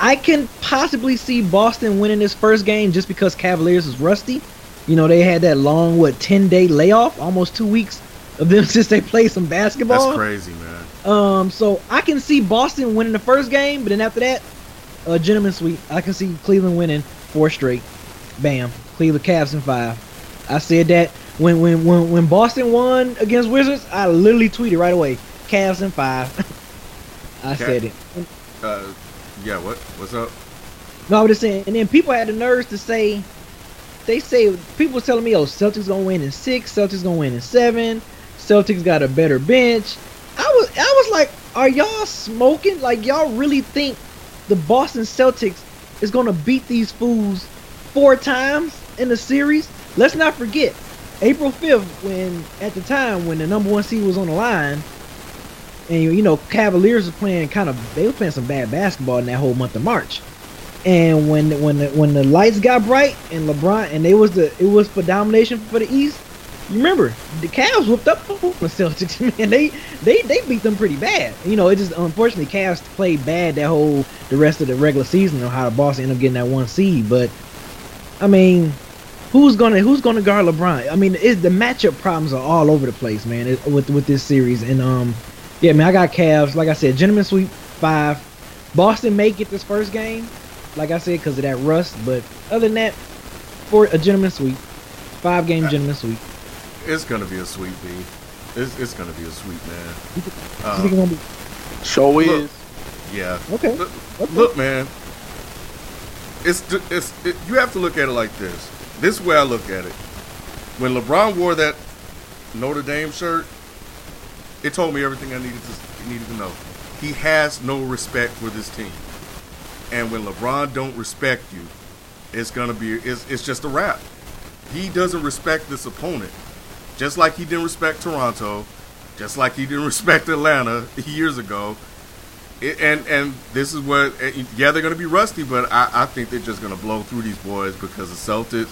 I 0.00 0.16
can 0.16 0.48
possibly 0.60 1.16
see 1.16 1.42
Boston 1.42 2.00
winning 2.00 2.18
this 2.18 2.34
first 2.34 2.64
game 2.64 2.92
just 2.92 3.08
because 3.08 3.34
Cavaliers 3.34 3.86
is 3.86 3.98
rusty. 4.00 4.40
You 4.86 4.96
know, 4.96 5.08
they 5.08 5.20
had 5.20 5.42
that 5.42 5.56
long, 5.56 5.98
what, 5.98 6.18
10 6.20 6.48
day 6.48 6.68
layoff, 6.68 7.18
almost 7.20 7.56
two 7.56 7.66
weeks 7.66 8.00
of 8.38 8.48
them 8.48 8.64
since 8.64 8.88
they 8.88 9.00
played 9.00 9.32
some 9.32 9.46
basketball. 9.46 10.08
That's 10.08 10.16
crazy, 10.16 10.52
man. 10.54 10.73
Um, 11.04 11.50
so 11.50 11.84
I 11.90 12.00
can 12.02 12.20
see 12.20 12.40
Boston 12.40 12.94
winning 12.94 13.12
the 13.12 13.18
first 13.18 13.50
game, 13.50 13.84
but 13.84 13.90
then 13.90 14.00
after 14.00 14.20
that, 14.20 14.42
a 15.06 15.18
gentleman 15.18 15.52
sweep. 15.52 15.84
I 15.90 16.00
can 16.00 16.14
see 16.14 16.38
Cleveland 16.38 16.76
winning 16.76 17.02
four 17.28 17.50
straight. 17.50 17.86
Bam, 18.38 18.74
Cleveland 18.94 19.24
Cavs 19.24 19.54
in 19.54 19.62
five. 19.62 19.98
I 20.48 20.58
said 20.58 20.88
that 20.88 21.16
when 21.36 21.60
when 21.60 21.84
when 21.84 22.10
when 22.10 22.26
Boston 22.28 22.70
won 22.72 23.16
against 23.20 23.50
Wizards, 23.50 23.86
I 23.90 24.08
literally 24.08 24.50
tweeted 24.50 24.78
right 24.78 24.94
away, 24.94 25.20
Cavs 25.48 25.82
in 25.82 25.92
five. 25.92 26.32
I 27.42 27.54
Okay. 27.54 27.56
said 27.56 27.84
it. 27.84 27.96
Uh, 28.62 28.94
yeah. 29.36 29.58
What? 29.58 29.78
What's 29.96 30.14
up? 30.14 30.32
No, 31.08 31.18
I 31.18 31.22
was 31.22 31.30
just 31.30 31.40
saying, 31.40 31.64
and 31.66 31.76
then 31.76 31.88
people 31.88 32.12
had 32.12 32.28
the 32.28 32.32
nerves 32.32 32.68
to 32.68 32.78
say, 32.78 33.26
they 34.06 34.20
say 34.20 34.56
people 34.76 35.00
telling 35.00 35.24
me, 35.24 35.34
oh, 35.36 35.44
Celtics 35.44 35.88
gonna 35.88 36.02
win 36.04 36.22
in 36.22 36.32
six, 36.32 36.72
Celtics 36.74 37.02
gonna 37.02 37.16
win 37.16 37.34
in 37.34 37.40
seven, 37.40 38.02
Celtics 38.36 38.82
got 38.84 39.02
a 39.02 39.08
better 39.08 39.38
bench. 39.38 39.98
I 40.36 40.42
was, 40.42 40.70
I 40.76 41.02
was 41.04 41.12
like, 41.12 41.30
are 41.54 41.68
y'all 41.68 42.06
smoking? 42.06 42.80
Like 42.80 43.04
y'all 43.04 43.32
really 43.32 43.60
think 43.60 43.96
the 44.48 44.56
Boston 44.56 45.02
Celtics 45.02 45.62
is 46.02 46.10
gonna 46.10 46.32
beat 46.32 46.66
these 46.66 46.92
fools 46.92 47.44
four 47.92 48.16
times 48.16 48.78
in 48.98 49.08
the 49.08 49.16
series? 49.16 49.68
Let's 49.96 50.14
not 50.14 50.34
forget, 50.34 50.74
April 51.22 51.50
fifth, 51.50 52.02
when 52.02 52.44
at 52.60 52.74
the 52.74 52.80
time 52.82 53.26
when 53.26 53.38
the 53.38 53.46
number 53.46 53.70
one 53.70 53.82
seed 53.82 54.04
was 54.04 54.18
on 54.18 54.26
the 54.26 54.32
line, 54.32 54.82
and 55.88 56.02
you 56.02 56.22
know 56.22 56.36
Cavaliers 56.36 57.06
was 57.06 57.14
playing 57.14 57.48
kind 57.48 57.68
of, 57.68 57.94
they 57.94 58.06
were 58.06 58.12
playing 58.12 58.32
some 58.32 58.46
bad 58.46 58.70
basketball 58.70 59.18
in 59.18 59.26
that 59.26 59.36
whole 59.38 59.54
month 59.54 59.76
of 59.76 59.84
March. 59.84 60.20
And 60.84 61.30
when 61.30 61.62
when 61.62 61.78
the, 61.78 61.88
when 61.90 62.12
the 62.12 62.24
lights 62.24 62.60
got 62.60 62.84
bright 62.84 63.16
and 63.30 63.48
LeBron 63.48 63.90
and 63.92 64.04
they 64.04 64.14
was 64.14 64.32
the 64.32 64.52
it 64.58 64.66
was 64.66 64.88
for 64.88 65.02
domination 65.02 65.58
for 65.58 65.78
the 65.78 65.88
East. 65.94 66.20
Remember 66.70 67.12
the 67.40 67.48
Cavs 67.48 67.86
whooped 67.86 68.08
up 68.08 68.28
on 68.30 68.38
the 68.38 68.66
Celtics, 68.66 69.20
man. 69.38 69.50
They 69.50 69.68
they 70.02 70.22
they 70.22 70.40
beat 70.48 70.62
them 70.62 70.76
pretty 70.76 70.96
bad. 70.96 71.34
You 71.44 71.56
know, 71.56 71.68
it 71.68 71.76
just 71.76 71.92
unfortunately 71.92 72.46
Cavs 72.46 72.82
played 72.96 73.24
bad 73.26 73.56
that 73.56 73.66
whole 73.66 74.04
the 74.30 74.36
rest 74.36 74.60
of 74.60 74.68
the 74.68 74.74
regular 74.74 75.04
season 75.04 75.42
on 75.42 75.50
how 75.50 75.68
the 75.68 75.76
Boston 75.76 76.04
ended 76.04 76.16
up 76.16 76.20
getting 76.20 76.34
that 76.34 76.46
one 76.46 76.66
seed. 76.66 77.08
But 77.08 77.30
I 78.20 78.26
mean, 78.26 78.72
who's 79.30 79.56
gonna 79.56 79.80
who's 79.80 80.00
gonna 80.00 80.22
guard 80.22 80.46
LeBron? 80.46 80.90
I 80.90 80.96
mean, 80.96 81.16
it's 81.16 81.42
the 81.42 81.50
matchup 81.50 82.00
problems 82.00 82.32
are 82.32 82.40
all 82.40 82.70
over 82.70 82.86
the 82.86 82.92
place, 82.92 83.26
man, 83.26 83.46
it, 83.46 83.66
with 83.66 83.90
with 83.90 84.06
this 84.06 84.22
series. 84.22 84.62
And 84.62 84.80
um, 84.80 85.14
yeah, 85.60 85.72
man, 85.72 85.86
I 85.86 85.92
got 85.92 86.12
Cavs. 86.12 86.54
Like 86.54 86.68
I 86.68 86.72
said, 86.74 86.96
gentlemen 86.96 87.24
sweep 87.24 87.48
five. 87.48 88.22
Boston 88.74 89.16
may 89.16 89.30
get 89.30 89.50
this 89.50 89.62
first 89.62 89.92
game, 89.92 90.28
like 90.76 90.90
I 90.90 90.98
said, 90.98 91.18
because 91.18 91.36
of 91.36 91.42
that 91.42 91.56
rust. 91.58 91.96
But 92.06 92.22
other 92.50 92.68
than 92.68 92.74
that, 92.74 92.94
for 92.94 93.84
a 93.86 93.98
gentleman 93.98 94.30
sweep, 94.30 94.56
five 94.56 95.46
game 95.46 95.68
gentleman 95.68 95.94
sweep. 95.94 96.18
It's 96.86 97.04
gonna 97.04 97.24
be 97.26 97.36
a 97.38 97.44
sweep, 97.46 97.74
B. 97.82 97.88
It's, 98.56 98.78
it's 98.78 98.94
gonna 98.94 99.12
be 99.12 99.24
a 99.24 99.30
sweet 99.30 99.60
man. 99.66 99.86
You 100.14 100.22
think 100.22 100.26
it's 100.26 100.64
Um, 100.64 100.90
gonna 100.90 101.06
be 101.06 101.18
Show 101.84 102.10
Look. 102.10 102.26
is. 102.26 102.50
yeah. 103.12 103.38
okay? 103.52 103.76
Look, 103.76 103.90
okay. 104.20 104.32
look, 104.34 104.56
man. 104.56 104.86
It's 106.44 106.62
it's 106.90 107.12
it, 107.26 107.36
you 107.48 107.54
have 107.54 107.72
to 107.72 107.78
look 107.78 107.96
at 107.96 108.08
it 108.08 108.12
like 108.12 108.34
this. 108.36 108.70
This 109.00 109.18
is 109.18 109.20
where 109.22 109.38
I 109.38 109.42
look 109.42 109.64
at 109.70 109.84
it. 109.86 109.92
When 110.78 110.94
LeBron 110.94 111.36
wore 111.36 111.54
that 111.54 111.74
Notre 112.54 112.82
Dame 112.82 113.10
shirt, 113.12 113.46
it 114.62 114.74
told 114.74 114.94
me 114.94 115.02
everything 115.04 115.32
I 115.32 115.38
needed 115.38 115.60
to 115.60 116.08
needed 116.08 116.26
to 116.28 116.34
know. 116.34 116.52
He 117.00 117.12
has 117.14 117.62
no 117.62 117.82
respect 117.82 118.32
for 118.34 118.50
this 118.50 118.68
team, 118.76 118.92
and 119.92 120.10
when 120.12 120.22
LeBron 120.24 120.72
don't 120.74 120.94
respect 120.96 121.42
you, 121.52 121.62
it's 122.38 122.50
gonna 122.50 122.74
be 122.74 122.92
it's, 122.94 123.28
it's 123.30 123.44
just 123.44 123.64
a 123.64 123.68
wrap. 123.68 124.00
He 124.72 124.88
doesn't 124.90 125.22
respect 125.22 125.68
this 125.70 125.86
opponent, 125.86 126.32
just 126.96 127.18
like 127.18 127.36
he 127.36 127.44
didn't 127.44 127.64
respect 127.64 128.02
Toronto, 128.02 128.64
just 129.16 129.36
like 129.36 129.54
he 129.54 129.66
didn't 129.66 129.84
respect 129.94 130.28
Atlanta 130.28 130.86
years 131.06 131.38
ago. 131.38 131.76
It, 132.60 132.80
and 132.80 133.06
and 133.08 133.34
this 133.52 133.74
is 133.74 133.80
what 133.80 134.14
eh, 134.22 134.44
yeah 134.56 134.70
they're 134.70 134.82
going 134.82 134.94
to 134.94 134.98
be 134.98 135.06
rusty, 135.06 135.42
but 135.42 135.70
I, 135.72 135.90
I 135.92 136.06
think 136.06 136.30
they're 136.30 136.40
just 136.40 136.62
going 136.62 136.74
to 136.74 136.80
blow 136.80 137.02
through 137.02 137.22
these 137.22 137.38
boys 137.38 137.74
because 137.76 138.10
the 138.10 138.32
Celtics, 138.32 138.70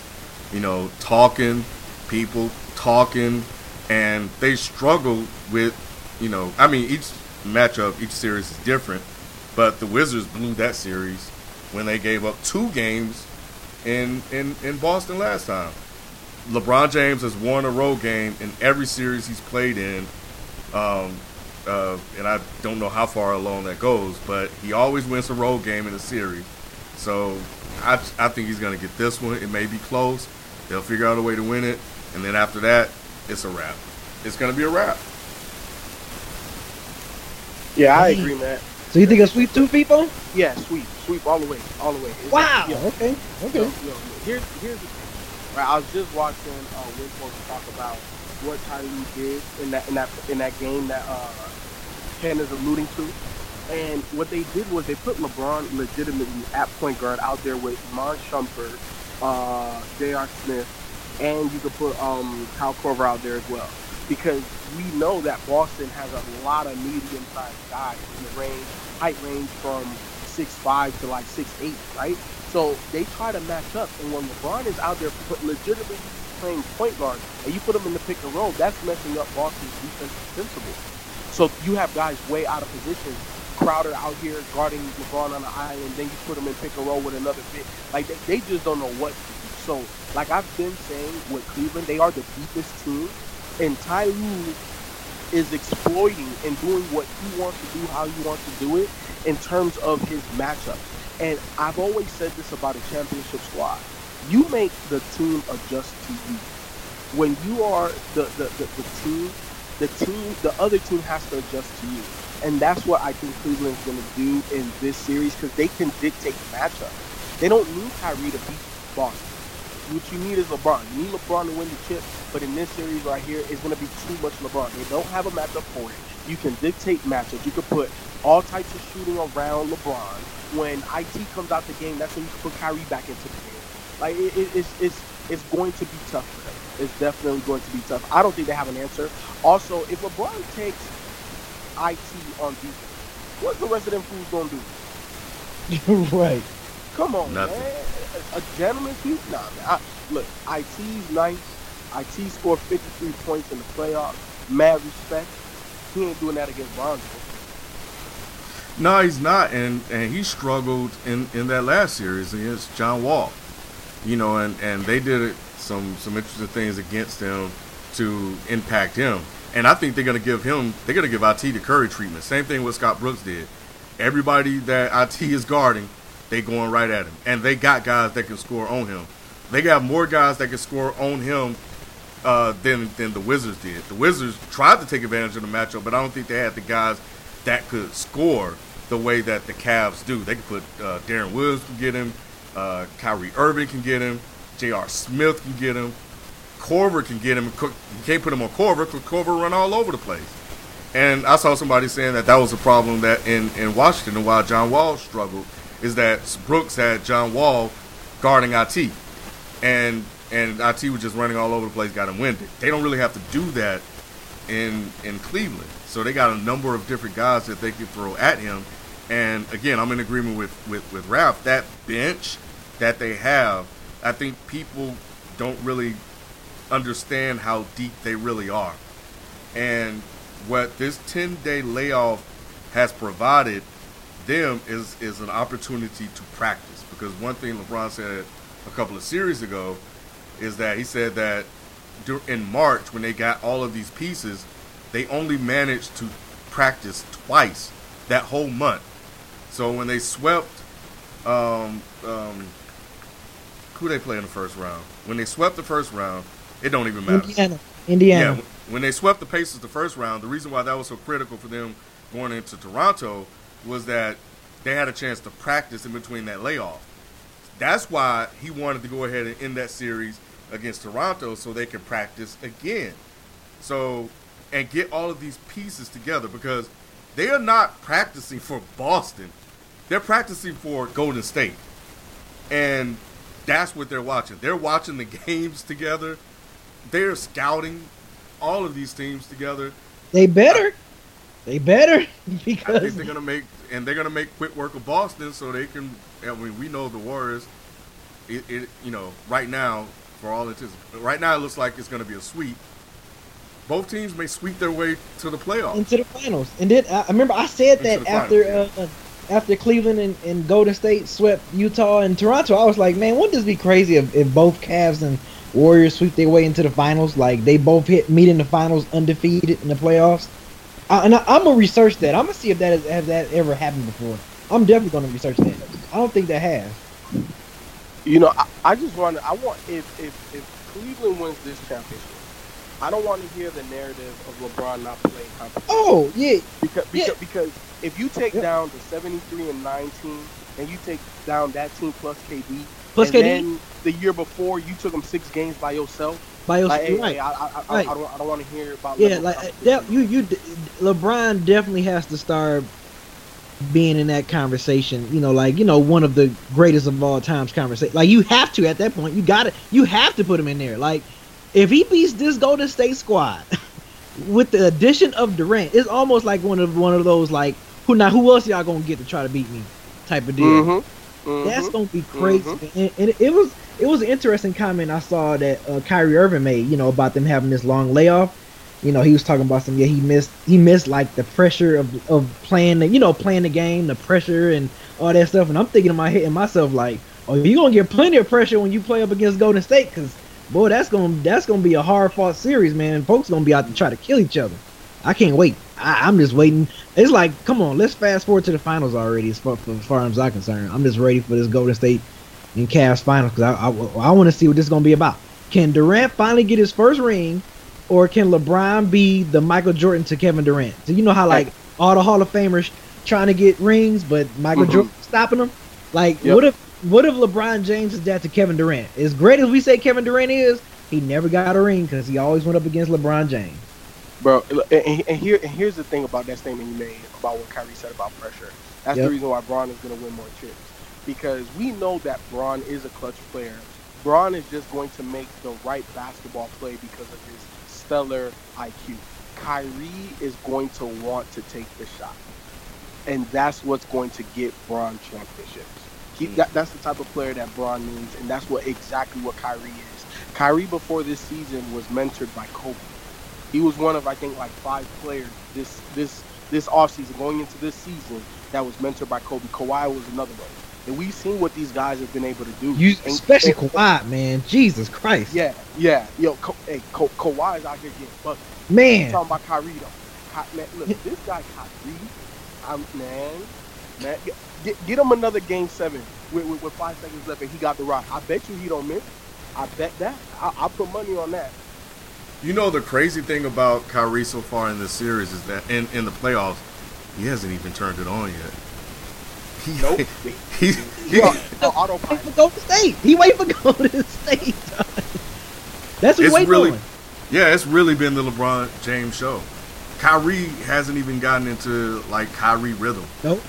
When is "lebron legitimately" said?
55.17-56.43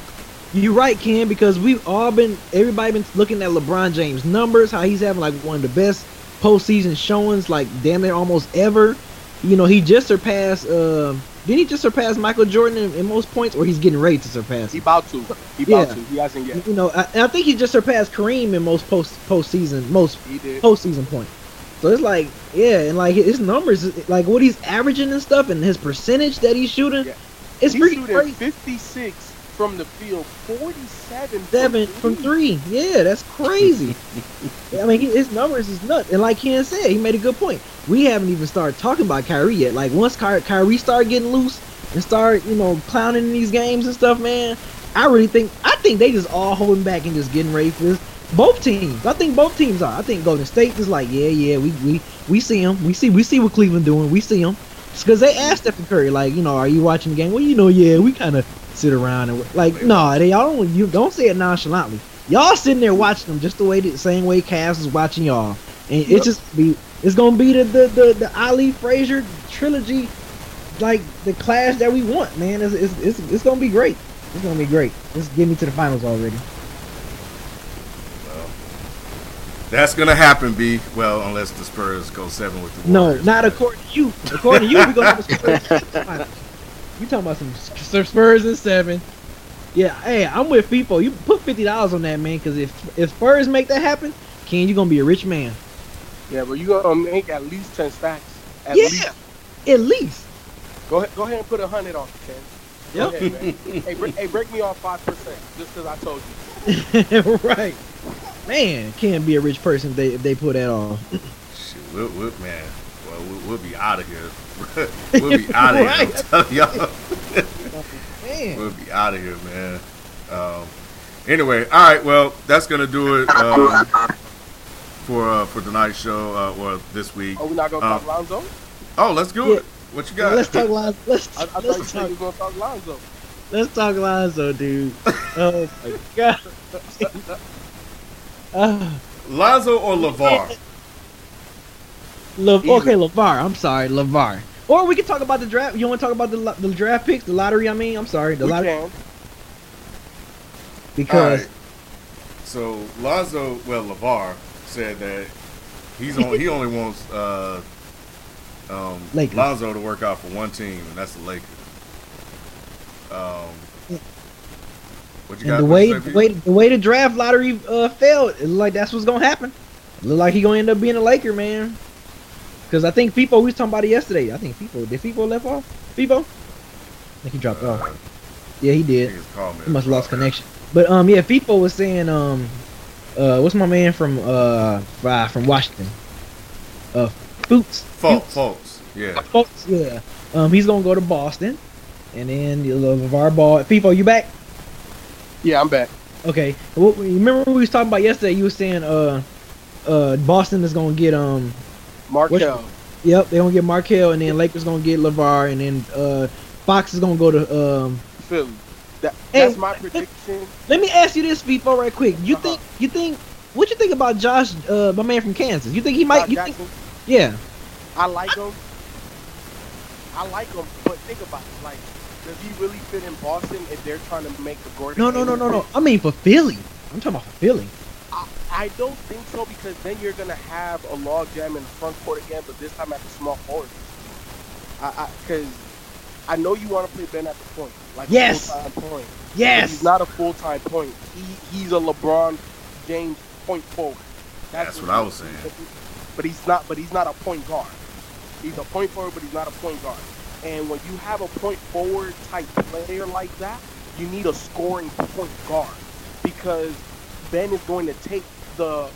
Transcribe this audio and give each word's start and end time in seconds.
You're 0.54 0.74
right, 0.74 1.00
Ken, 1.00 1.30
because 1.30 1.60
we've 1.60 1.82
all 1.86 2.12
been 2.12 2.44
everybody 2.54 2.94
been 2.94 3.06
looking 3.16 3.42
at 3.44 3.52
LeBron 3.52 3.94
James 3.94 4.26
numbers, 4.26 4.72
how 4.72 4.84
he's 4.84 5.02
having 5.02 5.22
like 5.22 5.36
one 5.36 5.58
of 5.58 5.64
the 5.64 5.70
best 5.70 6.08
postseason 6.44 6.98
showings, 6.98 7.50
like 7.50 7.82
damn 7.82 8.02
near 8.02 8.16
almost 8.16 8.50
ever. 8.56 9.04
You 9.42 9.58
know, 9.58 9.66
he 9.66 9.82
just 9.82 10.08
surpassed. 10.08 10.68
Uh, 10.68 11.16
did 11.46 11.60
he 11.60 11.66
just 11.66 11.84
surpass 11.84 12.18
Michael 12.18 12.46
Jordan 12.46 12.80
in, 12.80 12.96
in 12.96 13.08
most 13.08 13.32
points, 13.32 13.56
or 13.56 13.66
he's 13.66 13.80
getting 13.80 14.00
ready 14.00 14.20
to 14.20 14.30
surpass? 14.30 14.74
He 14.74 14.80
about 14.80 15.08
to. 15.10 15.28
He 15.58 15.66
Yeah. 15.68 15.78
about 15.84 15.96
to. 15.96 16.06
He 16.06 16.18
hasn't 16.18 16.48
yet. 16.48 16.68
You 16.68 16.74
know, 16.76 16.92
I, 16.94 17.08
I 17.16 17.28
think 17.30 17.46
he 17.46 17.56
just 17.56 17.74
surpassed 17.74 18.14
Kareem 18.14 18.56
in 18.56 18.64
most 18.64 18.88
post 18.90 19.26
postseason, 19.28 19.90
most 19.90 20.20
postseason 20.64 21.10
points. 21.10 21.34
So 21.78 21.90
it's 21.90 22.02
like, 22.02 22.38
yeah, 22.54 22.82
and 22.82 22.98
like 22.98 23.16
his 23.16 23.40
numbers, 23.40 23.86
like 24.08 24.28
what 24.28 24.44
he's 24.44 24.60
averaging 24.64 25.12
and 25.12 25.22
stuff, 25.22 25.50
and 25.50 25.64
his 25.64 25.78
percentage 25.80 26.42
that 26.42 26.56
he's 26.56 26.72
shooting, 26.72 27.06
Yeah. 27.08 27.16
it's 27.62 27.74
He's 27.74 27.82
pretty 27.82 27.96
shooting 27.98 28.16
crazy. 28.16 28.36
56 28.36 29.33
from 29.56 29.78
the 29.78 29.86
field, 29.86 30.26
47 30.26 31.44
seven 31.46 31.88
from 31.88 32.16
three. 32.16 32.60
Yeah, 32.68 33.04
that's 33.04 33.24
crazy. 33.24 33.96
I 34.80 34.86
mean, 34.86 35.02
his 35.02 35.32
numbers 35.32 35.70
is 35.70 35.84
nuts. 35.84 36.12
And 36.12 36.22
like 36.22 36.40
Ken 36.40 36.64
said, 36.64 36.90
he 36.90 36.98
made 36.98 37.16
a 37.16 37.20
good 37.20 37.36
point. 37.36 37.62
We 37.88 38.06
haven't 38.06 38.30
even 38.30 38.48
started 38.48 38.80
talking 38.80 39.06
about 39.06 39.26
Kyrie 39.26 39.56
yet. 39.56 39.74
Like 39.74 39.92
once 39.92 40.16
Ky- 40.16 40.42
Kyrie 40.42 40.78
start 40.78 41.10
getting 41.10 41.30
loose 41.30 41.62
and 41.94 42.04
start, 42.04 42.44
you 42.46 42.56
know, 42.56 42.82
clowning 42.88 43.26
in 43.26 43.32
these 43.34 43.52
games 43.52 43.86
and 43.86 43.96
stuff, 43.96 44.20
man, 44.20 44.58
I 44.96 45.06
really 45.06 45.28
think 45.28 45.52
I 45.64 45.76
think 45.78 46.00
they 46.00 46.12
just 46.12 46.30
all 46.32 46.56
holding 46.56 46.84
back 46.84 47.06
and 47.06 47.14
just 47.14 47.32
getting 47.32 47.54
ready 47.54 47.70
for 47.72 47.84
this. 47.84 48.00
Both 48.36 48.62
teams. 48.64 49.06
I 49.06 49.14
think 49.14 49.36
both 49.36 49.56
teams 49.56 49.84
are. 49.84 49.98
I 49.98 50.02
think 50.02 50.24
Golden 50.24 50.46
State 50.46 50.80
is 50.80 50.88
like, 50.88 51.08
yeah, 51.12 51.28
yeah, 51.28 51.58
we 51.58 51.72
we 51.86 52.02
we 52.28 52.40
see 52.40 52.64
them. 52.64 52.84
We 52.84 52.94
see 52.94 53.12
we 53.12 53.22
see 53.24 53.40
what 53.40 53.54
Cleveland 53.54 53.86
doing. 53.86 54.10
We 54.10 54.22
see 54.22 54.42
them. 54.44 54.58
Because 55.00 55.20
they 55.20 55.36
asked 55.36 55.64
Stephen 55.64 55.86
Curry, 55.88 56.12
like, 56.12 56.34
you 56.34 56.44
know, 56.44 56.56
are 56.56 56.68
you 56.68 56.82
watching 56.84 57.12
the 57.12 57.16
game? 57.16 57.32
Well, 57.32 57.42
you 57.42 57.56
know, 57.56 57.68
yeah, 57.68 57.98
we 57.98 58.12
kind 58.14 58.36
of 58.36 58.46
sit 58.74 58.94
around 58.94 59.30
and 59.30 59.56
like, 59.56 59.82
no, 59.84 60.18
they 60.18 60.30
y'all 60.30 60.56
don't 60.56 60.70
you 60.70 60.88
don't 60.88 61.14
say 61.14 61.28
it 61.28 61.38
nonchalantly. 61.38 62.00
Y'all 62.30 62.56
sitting 62.56 62.80
there 62.80 62.94
watching 62.94 63.28
them 63.28 63.40
just 63.40 63.58
the 63.58 63.64
way 63.64 63.80
the 63.80 63.98
same 63.98 64.26
way 64.26 64.42
Cavs 64.42 64.80
is 64.80 64.88
watching 64.88 65.24
y'all, 65.24 65.58
and 65.90 66.06
it's 66.10 66.26
just 66.26 66.56
be 66.56 66.76
it's 67.04 67.16
gonna 67.16 67.38
be 67.38 67.54
the 67.54 67.64
the 67.64 67.88
the, 67.88 68.14
the 68.14 68.40
Ali 68.40 68.72
Frazier 68.72 69.24
trilogy, 69.50 70.08
like 70.80 71.02
the 71.26 71.34
clash 71.34 71.78
that 71.78 71.92
we 71.92 72.04
want, 72.04 72.36
man. 72.38 72.62
It's, 72.62 72.74
it's 72.74 73.00
it's 73.00 73.20
it's 73.32 73.44
gonna 73.44 73.60
be 73.60 73.70
great. 73.70 73.98
It's 74.34 74.44
gonna 74.44 74.58
be 74.58 74.66
great. 74.66 74.92
Just 75.14 75.36
get 75.36 75.48
me 75.48 75.56
to 75.56 75.66
the 75.66 75.72
finals 75.72 76.04
already. 76.04 76.38
That's 79.70 79.96
gonna 79.96 80.14
happen, 80.14 80.54
B. 80.54 80.80
Well, 80.96 81.24
unless 81.24 81.50
the 81.50 81.64
Spurs 81.66 82.12
go 82.12 82.28
seven 82.28 82.62
with 82.62 82.84
the 82.84 82.92
No, 82.92 83.20
not 83.22 83.44
according 83.44 83.82
to 83.82 84.00
you. 84.00 84.14
According 84.32 84.70
to 84.70 84.72
you, 84.72 84.78
we're 84.78 84.94
gonna 84.94 85.16
have 85.16 85.20
a 85.20 86.20
Spurs. 86.22 86.28
finals. 86.98 87.00
you 87.00 87.08
talking 87.08 87.26
about 87.26 87.38
some 87.38 88.06
Spurs 88.06 88.46
and 88.46 88.58
seven? 88.58 89.02
Yeah, 89.74 90.00
hey, 90.02 90.26
I'm 90.26 90.50
with 90.50 90.70
FIFO. 90.70 91.04
You 91.04 91.12
put 91.12 91.42
fifty 91.42 91.64
dollars 91.64 91.94
on 91.94 92.02
that, 92.04 92.20
man, 92.20 92.38
because 92.38 92.58
if 92.58 92.98
if 92.98 93.10
Spurs 93.12 93.48
make 93.48 93.68
that 93.70 93.82
happen, 93.82 94.14
Ken, 94.46 94.68
you 94.68 94.76
gonna 94.76 94.90
be 94.90 95.00
a 95.00 95.04
rich 95.06 95.26
man. 95.26 95.60
Yeah, 96.30 96.44
but 96.46 96.54
you 96.54 96.68
gonna 96.68 96.96
make 96.96 97.30
at 97.30 97.44
least 97.44 97.76
10 97.76 97.92
stacks. 97.92 98.24
At 98.66 98.78
yeah, 98.78 98.84
least. 98.84 99.08
at 99.68 99.80
least. 99.80 100.28
Go 100.90 100.98
ahead, 100.98 101.16
go 101.16 101.24
ahead 101.24 101.40
and 101.40 101.48
put 101.48 101.60
a 101.60 101.68
hundred 101.68 101.96
on, 101.96 102.08
Ken. 102.26 102.36
Go 102.94 103.10
Yep. 103.10 103.22
ahead, 103.22 103.56
hey, 103.86 103.94
break, 103.96 104.16
hey, 104.16 104.28
break 104.28 104.52
me 104.52 104.62
off 104.62 104.80
five 104.80 105.04
percent, 105.06 105.38
just 105.58 105.74
because 105.74 105.86
I 105.88 105.96
told 105.98 106.22
you. 106.28 107.40
right. 107.44 107.78
Man, 108.48 108.94
can't 108.94 109.26
be 109.26 109.36
a 109.36 109.42
rich 109.42 109.62
person 109.62 109.92
if 109.92 109.96
they 109.96 110.14
if 110.14 110.22
they 110.22 110.36
put 110.36 110.54
that 110.54 110.70
on. 110.70 110.98
Shit, 111.56 111.82
we'll, 111.94 112.10
we'll, 112.10 112.32
man, 112.40 112.74
well, 113.08 113.24
we'll, 113.24 113.40
we'll 113.50 113.58
be 113.58 113.76
out 113.76 114.00
of 114.00 114.08
here. 114.08 114.30
we'll 115.14 115.38
be 115.38 115.54
out 115.54 115.76
of 115.76 115.86
Right. 115.86 116.08
here. 116.08 116.18
I'm 116.18 116.46
telling 116.46 116.54
y'all. 116.54 116.90
Man. 117.36 117.46
We'll 118.58 118.72
be 118.72 118.92
out 118.92 119.14
of 119.14 119.22
here, 119.22 119.36
man. 119.46 119.80
Um, 120.32 120.66
anyway, 121.28 121.66
all 121.70 121.94
right. 121.94 122.04
Well, 122.04 122.34
that's 122.48 122.68
gonna 122.68 122.88
do 122.88 123.22
it 123.22 123.30
um, 123.30 123.86
for 125.06 125.30
uh, 125.30 125.46
for 125.46 125.62
tonight's 125.62 126.00
show 126.00 126.36
uh, 126.36 126.56
or 126.62 126.80
this 126.94 127.16
week. 127.16 127.40
Are 127.40 127.46
we 127.46 127.56
not 127.56 127.72
gonna 127.72 127.86
Uh, 127.86 128.00
talk 128.00 128.08
Lonzo? 128.08 128.44
Oh, 128.98 129.14
let's 129.14 129.32
do 129.32 129.46
Yeah. 129.46 129.56
it. 129.58 129.66
What 129.94 130.10
you 130.10 130.18
got? 130.18 130.36
Let's 130.36 130.50
talk 130.50 130.68
Lonzo. 130.70 130.98
Let's, 131.06 131.38
I, 131.38 131.44
I 131.44 131.60
let's, 131.60 131.92
talk, 131.92 132.10
you 132.10 132.16
gonna 132.16 132.32
talk 132.38 132.58
Lonzo. 132.58 133.00
let's 133.52 133.74
talk 133.74 133.96
Lonzo, 133.96 134.52
dude. 134.54 134.94
Oh 135.38 135.70
my 135.84 135.98
god. 136.16 136.40
uh, 138.54 138.92
Lonzo 139.30 139.80
or 139.80 139.96
LaVar? 139.96 140.58
Le- 142.38 142.56
okay, 142.56 142.94
LaVar. 142.94 143.44
I'm 143.44 143.56
sorry, 143.56 143.90
LaVar. 143.90 144.40
Or 144.68 144.86
we 144.86 144.96
can 144.96 145.06
talk 145.06 145.22
about 145.22 145.40
the 145.40 145.46
draft. 145.46 145.76
You 145.76 145.88
want 145.88 146.00
to 146.00 146.06
talk 146.08 146.16
about 146.16 146.32
the 146.32 146.38
the 146.68 146.74
draft 146.74 147.06
picks, 147.06 147.26
the 147.26 147.34
lottery? 147.34 147.68
I 147.68 147.74
mean, 147.74 147.98
I'm 147.98 148.08
sorry, 148.08 148.36
the 148.36 148.46
We 148.46 148.52
lottery 148.52 148.70
can. 148.70 148.92
because 150.96 151.42
Alright. 151.42 151.50
So 152.46 152.86
Lonzo, 153.02 153.56
well, 153.68 153.84
LaVar 153.84 154.36
said 154.66 155.00
that 155.00 155.28
he's 155.98 156.18
on. 156.18 156.40
he 156.40 156.48
only 156.50 156.68
wants 156.76 157.10
uh, 157.12 157.62
um, 158.70 159.02
Lakers. 159.14 159.36
Lonzo 159.36 159.74
to 159.74 159.80
work 159.80 160.02
out 160.04 160.20
for 160.20 160.28
one 160.28 160.52
team, 160.52 160.80
and 160.80 160.96
that's 160.96 161.14
the 161.16 161.22
Lakers. 161.24 161.50
Um, 163.12 164.00
what 165.28 165.40
you 165.40 165.46
got? 165.48 165.58
the 165.58 165.66
way 165.66 165.92
say, 165.92 166.00
the 166.00 166.14
way 166.18 166.28
the 166.30 166.52
way 166.52 166.70
the 166.70 166.78
draft 166.78 167.16
lottery 167.16 167.60
uh, 167.68 167.90
failed, 167.90 168.40
like 168.42 168.74
that's 168.74 168.94
what's 168.94 169.06
gonna 169.06 169.26
happen. 169.26 169.52
Look 170.04 170.18
like 170.20 170.34
he 170.34 170.42
gonna 170.42 170.60
end 170.60 170.70
up 170.70 170.80
being 170.80 170.96
a 170.96 171.02
Laker, 171.02 171.34
man. 171.34 171.76
Because 172.74 172.86
I 172.86 172.90
think 172.90 173.14
people 173.14 173.38
we 173.42 173.46
was 173.46 173.54
talking 173.54 173.70
about 173.70 173.86
it 173.86 173.90
yesterday. 173.90 174.34
I 174.34 174.38
think 174.38 174.58
people 174.58 174.84
did 174.88 175.00
people 175.00 175.28
left 175.28 175.46
off. 175.46 175.64
People, 175.96 176.22
I 176.22 177.20
think 177.22 177.34
he 177.34 177.38
dropped 177.38 177.62
Uh, 177.62 177.74
off. 177.74 178.62
Yeah, 178.64 178.74
he 178.74 178.82
did. 178.82 179.12
niggas 179.12 179.36
call 179.36 179.54
me 179.54 179.60
He 179.66 179.70
must 179.70 179.86
have 179.86 179.92
lost 179.92 180.10
connection. 180.10 180.44
But 180.74 180.90
um, 180.90 181.08
yeah, 181.08 181.22
people 181.22 181.60
was 181.60 181.76
saying 181.76 182.10
um, 182.10 182.50
uh, 183.16 183.42
what's 183.42 183.54
my 183.54 183.68
man 183.68 183.94
from 183.94 184.18
uh 184.18 184.82
from 185.28 185.46
Washington? 185.46 185.86
Uh, 186.96 187.10
Fultz. 187.44 187.84
Folks, 188.02 188.34
folks, 188.34 188.82
yeah. 188.96 189.22
Fultz, 189.32 189.68
yeah. 189.70 190.00
Um, 190.34 190.52
he's 190.52 190.66
gonna 190.66 190.84
go 190.84 190.96
to 190.96 191.02
Boston, 191.02 191.60
and 192.16 192.28
then 192.28 192.64
the 192.64 192.72
LaVar 192.72 193.36
Ball. 193.36 193.64
People, 193.66 193.94
you 193.94 194.04
back? 194.04 194.26
Yeah, 195.44 195.62
I'm 195.62 195.70
back. 195.70 195.90
Okay. 196.26 196.56
Well, 196.76 196.94
remember 196.94 197.52
we 197.52 197.60
was 197.60 197.70
talking 197.70 197.90
about 197.90 198.02
yesterday? 198.02 198.32
You 198.32 198.46
were 198.46 198.50
saying 198.50 198.84
uh, 198.84 199.22
uh, 199.88 200.18
Boston 200.18 200.64
is 200.64 200.74
gonna 200.74 200.96
get 200.96 201.14
um, 201.14 201.54
Markelle. 202.10 202.64
yep, 203.04 203.30
they 203.30 203.38
gonna 203.38 203.52
get 203.52 203.64
Markelle, 203.64 204.12
and 204.12 204.22
then 204.22 204.38
Lakers 204.38 204.64
gonna 204.64 204.84
get 204.84 205.00
LaVar, 205.00 205.52
and 205.52 205.62
then 205.62 205.86
uh, 205.96 206.28
Fox 206.66 206.94
is 206.94 207.00
gonna 207.00 207.16
go 207.18 207.32
to 207.32 207.58
um. 207.58 207.98
Philly. 208.28 208.52
That, 209.02 209.14
Hey, 209.34 209.46
that's 209.46 209.58
my 209.58 209.74
prediction. 209.74 210.48
Let 210.70 210.80
me 210.80 210.90
ask 210.90 211.16
you 211.16 211.24
this, 211.24 211.42
Vivo, 211.42 211.76
right 211.76 211.94
quick. 211.94 212.16
You 212.22 212.36
Uh-huh. 212.36 212.44
think 212.44 212.62
you 212.80 212.88
think 212.88 213.18
what 213.54 213.70
you 213.70 213.76
think 213.76 213.94
about 213.94 214.18
Josh, 214.18 214.54
uh, 214.70 214.94
my 214.96 215.04
man 215.04 215.22
from 215.22 215.34
Kansas? 215.34 215.74
You 215.74 215.82
think 215.82 215.98
he 215.98 216.06
might? 216.06 216.30
You 216.30 216.38
think, 216.38 216.56
yeah. 217.06 217.36
I 217.96 218.06
like 218.06 218.34
him. 218.36 218.52
I 220.16 220.28
like 220.28 220.48
him, 220.54 220.66
but 220.84 220.98
think 221.00 221.22
about 221.22 221.42
it. 221.42 221.64
Like, 221.64 221.78
does 222.24 222.40
he 222.42 222.52
really 222.62 222.78
fit 222.78 223.04
in 223.04 223.14
Boston 223.16 223.58
if 223.72 223.84
they're 223.84 223.98
trying 224.00 224.26
to 224.26 224.42
make 224.42 224.62
the 224.64 224.70
Gordon? 224.72 225.04
No, 225.04 225.10
no, 225.12 225.24
no, 225.24 225.36
no, 225.36 225.50
no. 225.50 225.66
I 225.74 225.80
mean 225.80 226.00
for 226.00 226.12
Philly. 226.12 226.58
I'm 226.92 227.00
talking 227.00 227.16
about 227.18 227.24
for 227.26 227.32
Philly. 227.32 227.68
I, 228.54 228.66
I 228.66 228.70
don't 228.70 229.00
think 229.02 229.28
so 229.30 229.46
because 229.46 229.80
then 229.82 230.00
you're 230.00 230.14
gonna 230.14 230.36
have 230.36 230.84
a 230.86 230.96
log 230.96 231.32
jam 231.34 231.58
in 231.58 231.66
the 231.66 231.72
front 231.72 232.00
court 232.00 232.20
again, 232.20 232.44
but 232.48 232.60
this 232.60 232.74
time 232.74 232.94
at 232.94 233.04
the 233.04 233.10
small 233.10 233.38
forward. 233.38 233.72
I, 234.80 235.10
because 235.22 235.72
I, 236.28 236.38
know 236.38 236.56
you 236.56 236.70
want 236.70 236.88
to 236.90 236.94
play 236.96 237.08
Ben 237.08 237.28
at 237.28 237.40
the 237.40 237.46
point, 237.46 237.76
like 237.96 238.10
Yes. 238.10 238.52
full-time 238.52 238.74
point. 238.74 239.10
But 239.56 239.64
Yes. 239.64 239.70
he's 239.70 239.84
not 239.84 240.02
a 240.02 240.08
full 240.08 240.34
time 240.36 240.62
point. 240.62 240.98
He 241.12 241.40
he's 241.52 241.72
a 241.74 241.80
LeBron 241.80 242.40
James 242.86 243.20
point 243.46 243.66
forward. 243.66 244.06
That's 244.52 244.82
what 244.82 244.90
he 244.90 244.92
I 244.92 245.02
was 245.02 245.16
saying. 245.16 245.50
But 246.16 246.26
he's 246.26 246.46
not. 246.48 246.68
But 246.68 246.78
he's 246.78 246.94
not 246.94 247.08
a 247.08 247.14
point 247.14 247.46
guard. 247.46 247.74
He's 248.42 248.58
a 248.58 248.66
point 248.66 248.92
forward, 248.92 249.14
but 249.14 249.24
he's 249.24 249.34
not 249.34 249.48
a 249.48 249.52
point 249.52 249.82
guard. 249.82 250.04
And 250.44 250.70
when 250.70 250.82
you 250.84 250.98
have 250.98 251.22
a 251.22 251.30
point 251.30 251.62
forward 251.62 252.22
type 252.22 252.54
player 252.56 253.06
like 253.08 253.36
that, 253.38 253.64
you 253.96 254.08
need 254.08 254.26
a 254.28 254.34
scoring 254.34 254.92
point 254.92 255.44
guard 255.44 255.80
because 256.24 256.84
Ben 257.32 257.54
is 257.54 257.64
going 257.64 257.88
to 257.88 257.96
take 257.96 258.26
the 258.58 258.90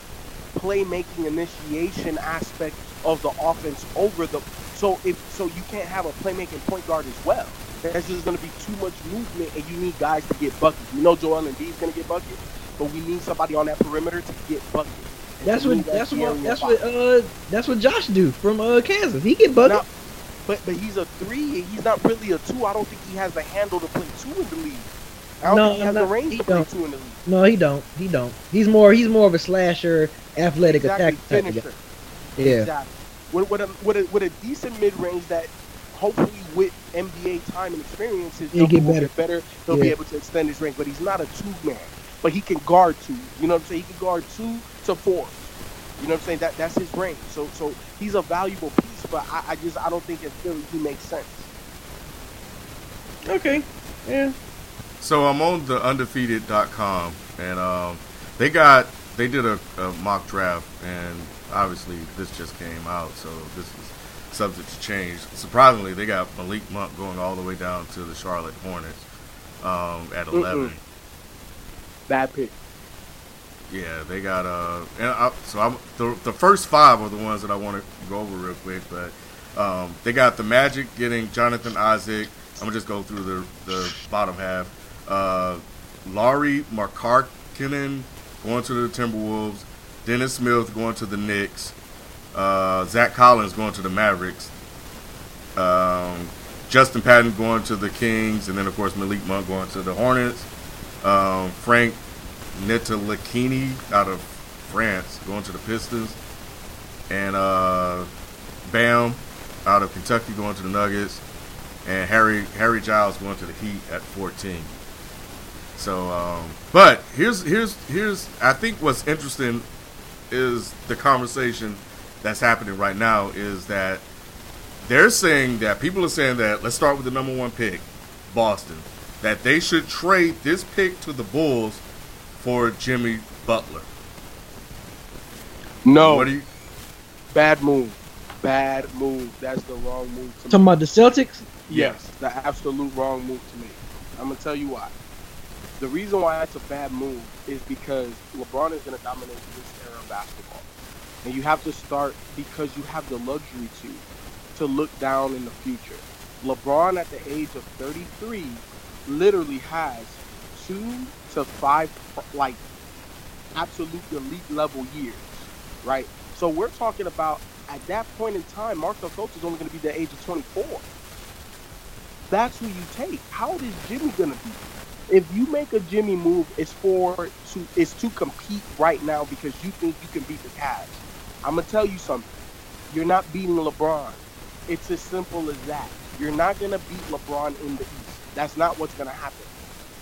playmaking 0.56 1.26
initiation 1.26 2.18
aspect 2.20 2.76
of 3.06 3.22
the 3.22 3.30
offense 3.42 3.86
over 3.96 4.26
the 4.26 4.40
so 4.74 5.00
if 5.04 5.18
so 5.32 5.46
you 5.46 5.62
can't 5.70 5.88
have 5.88 6.06
a 6.06 6.12
playmaking 6.24 6.66
point 6.68 6.86
guard 6.88 7.06
as 7.06 7.26
well. 7.26 7.48
That's 7.84 8.08
just 8.08 8.26
going 8.26 8.36
to 8.36 8.44
be 8.44 8.50
too 8.60 8.76
much 8.78 8.94
movement, 9.06 9.56
and 9.56 9.64
you 9.70 9.78
need 9.78 9.98
guys 10.00 10.28
to 10.28 10.34
get 10.36 10.60
buckets. 10.60 10.94
You 10.94 11.02
know 11.04 11.16
Joel 11.16 11.44
Embiid 11.44 11.70
is 11.70 11.76
going 11.78 11.92
to 11.94 11.98
get 11.98 12.08
buckets, 12.08 12.42
but 12.80 12.92
we 12.92 13.02
need 13.02 13.22
somebody 13.22 13.56
on 13.56 13.68
that 13.68 13.78
perimeter 13.80 14.22
to 14.22 14.34
get 14.50 14.62
buckets. 14.74 14.96
And 15.40 15.48
That's 15.48 15.66
what 15.66 15.86
that's 15.86 16.12
what 16.12 16.44
that's 16.44 16.62
what 16.62 16.82
uh 16.82 17.22
that's 17.52 17.68
what 17.68 17.80
Josh 17.80 18.08
do 18.08 18.32
from 18.32 18.60
uh 18.60 18.82
Kansas. 18.82 19.24
He 19.24 19.36
get 19.36 19.54
bucket. 19.54 19.78
Now, 19.78 19.86
but 20.48 20.60
but 20.66 20.76
he's 20.76 20.98
a 20.98 21.06
three. 21.06 21.62
He's 21.62 21.84
not 21.84 22.04
really 22.04 22.32
a 22.32 22.40
two. 22.40 22.66
I 22.66 22.74
don't 22.74 22.88
think 22.88 23.02
he 23.10 23.16
has 23.18 23.34
the 23.34 23.44
handle 23.44 23.80
to 23.80 23.88
play 23.88 24.08
two 24.20 24.42
in 24.42 24.50
the 24.50 24.56
league. 24.58 24.74
I 25.42 25.54
don't 25.54 25.56
No, 25.56 25.68
think 25.68 25.78
he 25.78 25.82
has 25.82 25.96
no, 25.96 26.02
the 26.02 26.06
range 26.06 26.34
he 26.34 26.38
to 26.38 26.44
play 26.44 26.66
don't. 26.66 26.74
in 26.74 26.92
the 26.92 26.98
league. 26.98 27.16
No, 27.26 27.44
he 27.44 27.56
don't. 27.56 27.86
He 27.98 28.08
don't. 28.08 28.34
He's 28.52 28.68
more 28.68 28.94
he's 28.94 29.08
more 29.08 29.28
of 29.28 29.34
a 29.34 29.40
slasher, 29.40 30.12
athletic 30.38 30.84
exactly, 30.84 31.06
attack 31.06 31.28
type 31.30 31.46
finisher. 31.46 31.62
guy. 31.62 31.76
Yeah. 32.38 32.62
Exactly. 32.62 32.94
With, 33.32 33.50
with, 33.50 33.62
a, 33.62 33.68
with, 33.86 33.98
a, 33.98 34.06
with 34.12 34.24
a 34.24 34.30
decent 34.46 34.80
mid 34.80 34.98
range 35.00 35.28
that 35.28 35.48
hopefully 35.94 36.46
with 36.56 36.74
NBA 36.94 37.44
time 37.52 37.74
and 37.74 37.82
experience, 37.82 38.40
He'll 38.40 38.68
get 38.68 38.86
better. 38.86 39.08
get 39.08 39.16
better. 39.16 39.42
He'll 39.66 39.78
be 39.78 39.90
able 39.90 40.06
to 40.06 40.18
extend 40.18 40.48
his 40.50 40.62
range, 40.62 40.78
but 40.78 40.88
he's 40.88 41.02
not 41.02 41.22
a 41.22 41.26
two 41.28 41.54
man. 41.64 41.78
But 42.22 42.34
he 42.34 42.42
can 42.42 42.58
guard 42.66 42.96
two. 43.02 43.14
You 43.40 43.48
know 43.48 43.56
what 43.56 43.62
I'm 43.64 43.68
saying? 43.68 43.84
He 43.84 43.94
can 43.94 44.00
guard 44.00 44.24
two 44.30 44.58
to 44.86 44.96
four. 44.96 45.28
You 46.02 46.08
know 46.08 46.14
what 46.16 46.22
I'm 46.22 46.26
saying? 46.26 46.40
That 46.40 46.56
that's 46.58 46.76
his 46.76 46.94
range. 46.94 47.18
So 47.30 47.48
so 47.48 47.74
he's 48.00 48.16
a 48.16 48.22
valuable 48.22 48.72
piece, 48.72 49.06
but 49.08 49.26
I, 49.32 49.44
I 49.50 49.56
just 49.56 49.78
I 49.78 49.90
don't 49.90 50.04
think 50.04 50.24
in 50.24 50.32
Philly 50.32 50.62
he 50.72 50.80
makes 50.80 51.04
sense. 51.04 51.28
Okay. 53.28 53.64
Yeah. 54.08 54.32
So 55.08 55.26
I'm 55.26 55.42
on 55.42 55.66
the 55.68 55.82
undefeated.com 55.82 57.14
and 57.40 57.58
um, 57.58 57.98
they 58.38 58.50
got 58.50 58.88
they 59.16 59.30
did 59.30 59.46
a, 59.46 59.58
a 59.78 59.94
mock 60.04 60.28
draft 60.28 60.68
and 60.84 61.16
obviously 61.54 61.96
this 62.18 62.38
just 62.38 62.60
came 62.60 62.86
out 62.86 63.12
so 63.12 63.30
this 63.56 63.74
is 63.74 63.92
subject 64.34 64.68
to 64.68 64.80
change. 64.82 65.20
Surprisingly, 65.20 65.94
they 65.94 66.06
got 66.06 66.28
Malik 66.38 66.70
Monk 66.72 66.98
going 66.98 67.18
all 67.20 67.38
the 67.38 67.42
way 67.42 67.56
down 67.56 67.86
to 67.94 68.02
the 68.02 68.14
Charlotte 68.16 68.54
Hornets 68.56 69.06
um, 69.64 70.10
at 70.14 70.28
11. 70.28 70.74
Bad 72.10 72.34
pick. 72.34 72.52
Yeah, 73.72 74.04
they 74.10 74.20
got 74.20 74.46
uh, 74.46 74.84
and 75.00 75.08
I, 75.08 75.32
so 75.46 75.62
I'm 75.62 75.78
the 75.98 76.20
the 76.26 76.34
first 76.34 76.68
five 76.68 77.00
are 77.00 77.08
the 77.08 77.16
ones 77.16 77.42
that 77.44 77.52
I 77.52 77.56
want 77.56 77.82
to 77.82 78.10
go 78.10 78.20
over 78.20 78.36
real 78.36 78.56
quick, 78.56 78.82
but 78.90 79.14
um, 79.58 79.96
they 80.04 80.12
got 80.12 80.36
the 80.36 80.44
Magic 80.44 80.94
getting 80.98 81.32
Jonathan 81.32 81.78
Isaac. 81.78 82.28
I'm 82.56 82.64
gonna 82.64 82.74
just 82.74 82.88
go 82.88 83.04
through 83.04 83.24
the 83.24 83.46
the 83.66 83.96
bottom 84.12 84.36
half. 84.36 84.77
Uh, 85.08 85.58
Lauri 86.10 86.62
Markkanen 86.74 88.02
going 88.44 88.64
to 88.64 88.74
the 88.74 88.88
Timberwolves. 88.88 89.64
Dennis 90.06 90.34
Smith 90.36 90.74
going 90.74 90.96
to 90.96 91.06
the 91.06 91.18
Knicks. 91.18 91.74
Uh, 92.36 92.86
Zach 92.86 93.14
Collins 93.14 93.54
going 93.54 93.74
to 93.74 93.82
the 93.82 93.90
Mavericks. 93.90 94.50
Um, 95.58 96.30
Justin 96.70 97.02
Patton 97.02 97.34
going 97.34 97.64
to 97.64 97.76
the 97.76 97.90
Kings, 97.90 98.48
and 98.50 98.58
then 98.58 98.68
of 98.68 98.76
course 98.76 98.96
Malik 98.96 99.26
Monk 99.26 99.48
going 99.48 99.68
to 99.70 99.82
the 99.82 99.94
Hornets. 99.94 100.44
Um, 101.04 101.50
Frank 101.52 101.94
Ntilikina 102.66 103.92
out 103.92 104.08
of 104.08 104.20
France 104.72 105.20
going 105.26 105.44
to 105.44 105.52
the 105.52 105.60
Pistons, 105.60 106.16
and 107.10 107.36
uh, 107.36 108.04
Bam 108.72 109.16
out 109.66 109.82
of 109.82 109.92
Kentucky 109.94 110.34
going 110.34 110.56
to 110.56 110.64
the 110.64 110.70
Nuggets, 110.70 111.22
and 111.88 112.10
Harry 112.10 112.46
Harry 112.58 112.82
Giles 112.82 113.18
going 113.18 113.38
to 113.38 113.46
the 113.46 113.54
Heat 113.54 113.80
at 113.92 114.02
14. 114.02 114.58
So, 115.78 116.10
um, 116.12 116.50
but 116.74 117.02
here's 117.16 117.42
here's 117.44 117.76
here's 117.88 118.28
I 118.42 118.54
think 118.54 118.78
what's 118.82 119.08
interesting 119.08 119.62
is 120.32 120.74
the 120.88 120.96
conversation 120.96 121.76
that's 122.24 122.40
happening 122.40 122.78
right 122.78 122.96
now 122.96 123.28
is 123.30 123.68
that 123.68 124.00
they're 124.88 125.10
saying 125.10 125.60
that 125.60 125.80
people 125.80 126.04
are 126.04 126.10
saying 126.10 126.38
that 126.38 126.64
let's 126.64 126.76
start 126.76 126.96
with 126.98 127.06
the 127.06 127.12
number 127.12 127.36
one 127.36 127.52
pick, 127.52 127.80
Boston, 128.34 128.78
that 129.22 129.44
they 129.44 129.60
should 129.60 129.88
trade 129.88 130.36
this 130.44 130.64
pick 130.64 131.00
to 131.02 131.14
the 131.14 131.24
Bulls 131.24 131.78
for 132.40 132.72
Jimmy 132.72 133.20
Butler. 133.46 133.82
No, 135.86 136.16
What 136.16 136.26
do 136.26 136.32
you? 136.34 136.42
bad 137.34 137.62
move. 137.62 137.94
Bad 138.42 138.94
move. 138.96 139.36
That's 139.40 139.62
the 139.64 139.74
wrong 139.76 140.08
move 140.10 140.34
to 140.44 140.50
Talking 140.50 140.60
me. 140.66 140.72
about 140.72 140.80
the 140.80 140.86
Celtics? 140.86 141.42
Yes, 141.70 142.08
the 142.20 142.28
absolute 142.46 142.94
wrong 142.96 143.26
move 143.26 143.42
to 143.52 143.58
me. 143.58 143.68
I'm 144.20 144.30
gonna 144.30 144.40
tell 144.40 144.56
you 144.56 144.68
why. 144.70 144.90
The 145.80 145.88
reason 145.88 146.22
why 146.22 146.40
that's 146.40 146.56
a 146.56 146.60
bad 146.62 146.92
move 146.92 147.22
is 147.48 147.62
because 147.64 148.10
LeBron 148.36 148.72
is 148.72 148.82
gonna 148.82 148.98
dominate 149.00 149.30
this 149.30 149.88
era 149.88 149.96
of 149.96 150.10
basketball, 150.10 150.62
and 151.24 151.36
you 151.36 151.44
have 151.44 151.64
to 151.66 151.72
start 151.72 152.16
because 152.36 152.76
you 152.76 152.82
have 152.84 153.08
the 153.10 153.18
luxury 153.20 153.70
to 153.82 153.90
to 154.58 154.66
look 154.66 154.90
down 155.00 155.36
in 155.36 155.46
the 155.46 155.52
future. 155.52 156.00
LeBron 156.44 157.00
at 157.00 157.10
the 157.12 157.20
age 157.32 157.54
of 157.56 157.64
33 157.78 158.46
literally 159.08 159.60
has 159.60 160.04
two 160.66 160.84
to 161.34 161.44
five 161.46 161.92
like 162.34 162.56
absolute 163.56 164.02
elite 164.12 164.50
level 164.50 164.84
years, 164.96 165.14
right? 165.86 166.08
So 166.36 166.50
we're 166.50 166.70
talking 166.70 167.06
about 167.06 167.40
at 167.70 167.86
that 167.86 168.08
point 168.18 168.36
in 168.36 168.44
time, 168.44 168.80
Markelle 168.80 169.10
Fultz 169.10 169.36
is 169.38 169.44
only 169.44 169.60
going 169.60 169.70
to 169.70 169.76
be 169.76 169.80
the 169.80 170.00
age 170.00 170.12
of 170.12 170.26
24. 170.26 170.64
That's 172.30 172.60
who 172.60 172.68
you 172.68 172.84
take. 172.94 173.20
How 173.30 173.52
old 173.52 173.62
is 173.62 173.74
Jimmy 173.88 174.10
going 174.12 174.32
to 174.32 174.38
be? 174.38 174.52
If 175.08 175.32
you 175.32 175.48
make 175.52 175.74
a 175.74 175.80
Jimmy 175.82 176.16
move, 176.16 176.52
it's 176.58 176.74
for 176.74 177.32
to 177.46 177.70
it's 177.76 177.96
to 177.96 178.12
compete 178.12 178.66
right 178.78 179.02
now 179.04 179.26
because 179.26 179.64
you 179.64 179.72
think 179.74 180.02
you 180.02 180.10
can 180.10 180.24
beat 180.26 180.44
the 180.44 180.50
Cavs. 180.52 181.04
I'm 181.44 181.56
gonna 181.56 181.68
tell 181.68 181.86
you 181.86 182.00
something. 182.00 182.42
You're 182.90 183.06
not 183.06 183.32
beating 183.32 183.56
LeBron. 183.58 184.16
It's 184.68 184.90
as 184.90 185.04
simple 185.04 185.50
as 185.52 185.64
that. 185.66 185.94
You're 186.18 186.32
not 186.32 186.60
gonna 186.60 186.80
beat 186.80 187.06
LeBron 187.08 187.56
in 187.60 187.78
the 187.78 187.88
East. 187.92 188.24
That's 188.34 188.58
not 188.58 188.80
what's 188.80 188.96
gonna 188.96 189.14
happen. 189.14 189.46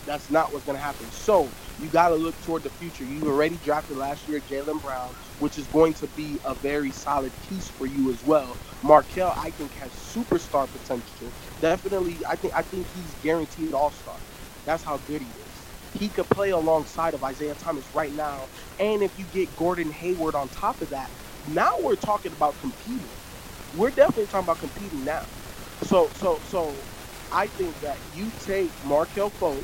That's 0.06 0.30
not 0.32 0.54
what's 0.54 0.66
gonna 0.66 0.80
happen. 0.80 1.12
So 1.12 1.54
you 1.78 1.90
gotta 1.90 2.16
look 2.16 2.40
toward 2.42 2.64
the 2.64 2.72
future. 2.72 3.06
You 3.06 3.28
already 3.28 3.58
drafted 3.60 3.98
last 3.98 4.28
year 4.28 4.42
Jaylen 4.42 4.82
Brown, 4.82 5.16
which 5.40 5.58
is 5.58 5.68
going 5.68 5.96
to 5.96 6.08
be 6.08 6.40
a 6.46 6.56
very 6.56 6.92
solid 6.94 7.40
piece 7.42 7.70
for 7.70 7.86
you 7.88 8.12
as 8.12 8.24
well. 8.24 8.60
Markelle, 8.82 9.36
I 9.38 9.52
think, 9.52 9.74
has 9.76 9.94
superstar 9.94 10.72
potential. 10.72 11.34
Definitely, 11.62 12.22
I 12.30 12.38
think 12.38 12.54
I 12.56 12.64
think 12.64 12.88
he's 12.90 13.16
guaranteed 13.16 13.74
all 13.74 13.92
star. 13.92 14.22
That's 14.66 14.84
how 14.84 14.98
good 15.08 15.22
he 15.22 15.28
is. 15.28 16.00
He 16.00 16.10
could 16.10 16.30
play 16.30 16.50
alongside 16.50 17.14
of 17.14 17.24
Isaiah 17.24 17.56
Thomas 17.56 17.86
right 17.96 18.14
now. 18.14 18.42
And 18.80 19.02
if 19.02 19.18
you 19.18 19.26
get 19.34 19.56
Gordon 19.56 19.92
Hayward 19.92 20.36
on 20.36 20.50
top 20.50 20.82
of 20.82 20.90
that, 20.90 21.10
now 21.54 21.78
we're 21.80 21.96
talking 21.96 22.32
about 22.34 22.60
competing. 22.60 23.08
We're 23.78 23.92
definitely 23.92 24.26
talking 24.26 24.46
about 24.46 24.60
competing 24.60 25.06
now. 25.06 25.24
So 25.84 26.10
so 26.16 26.40
so 26.50 26.74
I 27.32 27.48
think 27.48 27.80
that 27.82 27.98
you 28.16 28.32
take 28.46 28.72
Markelle 28.86 29.30
Fultz 29.30 29.64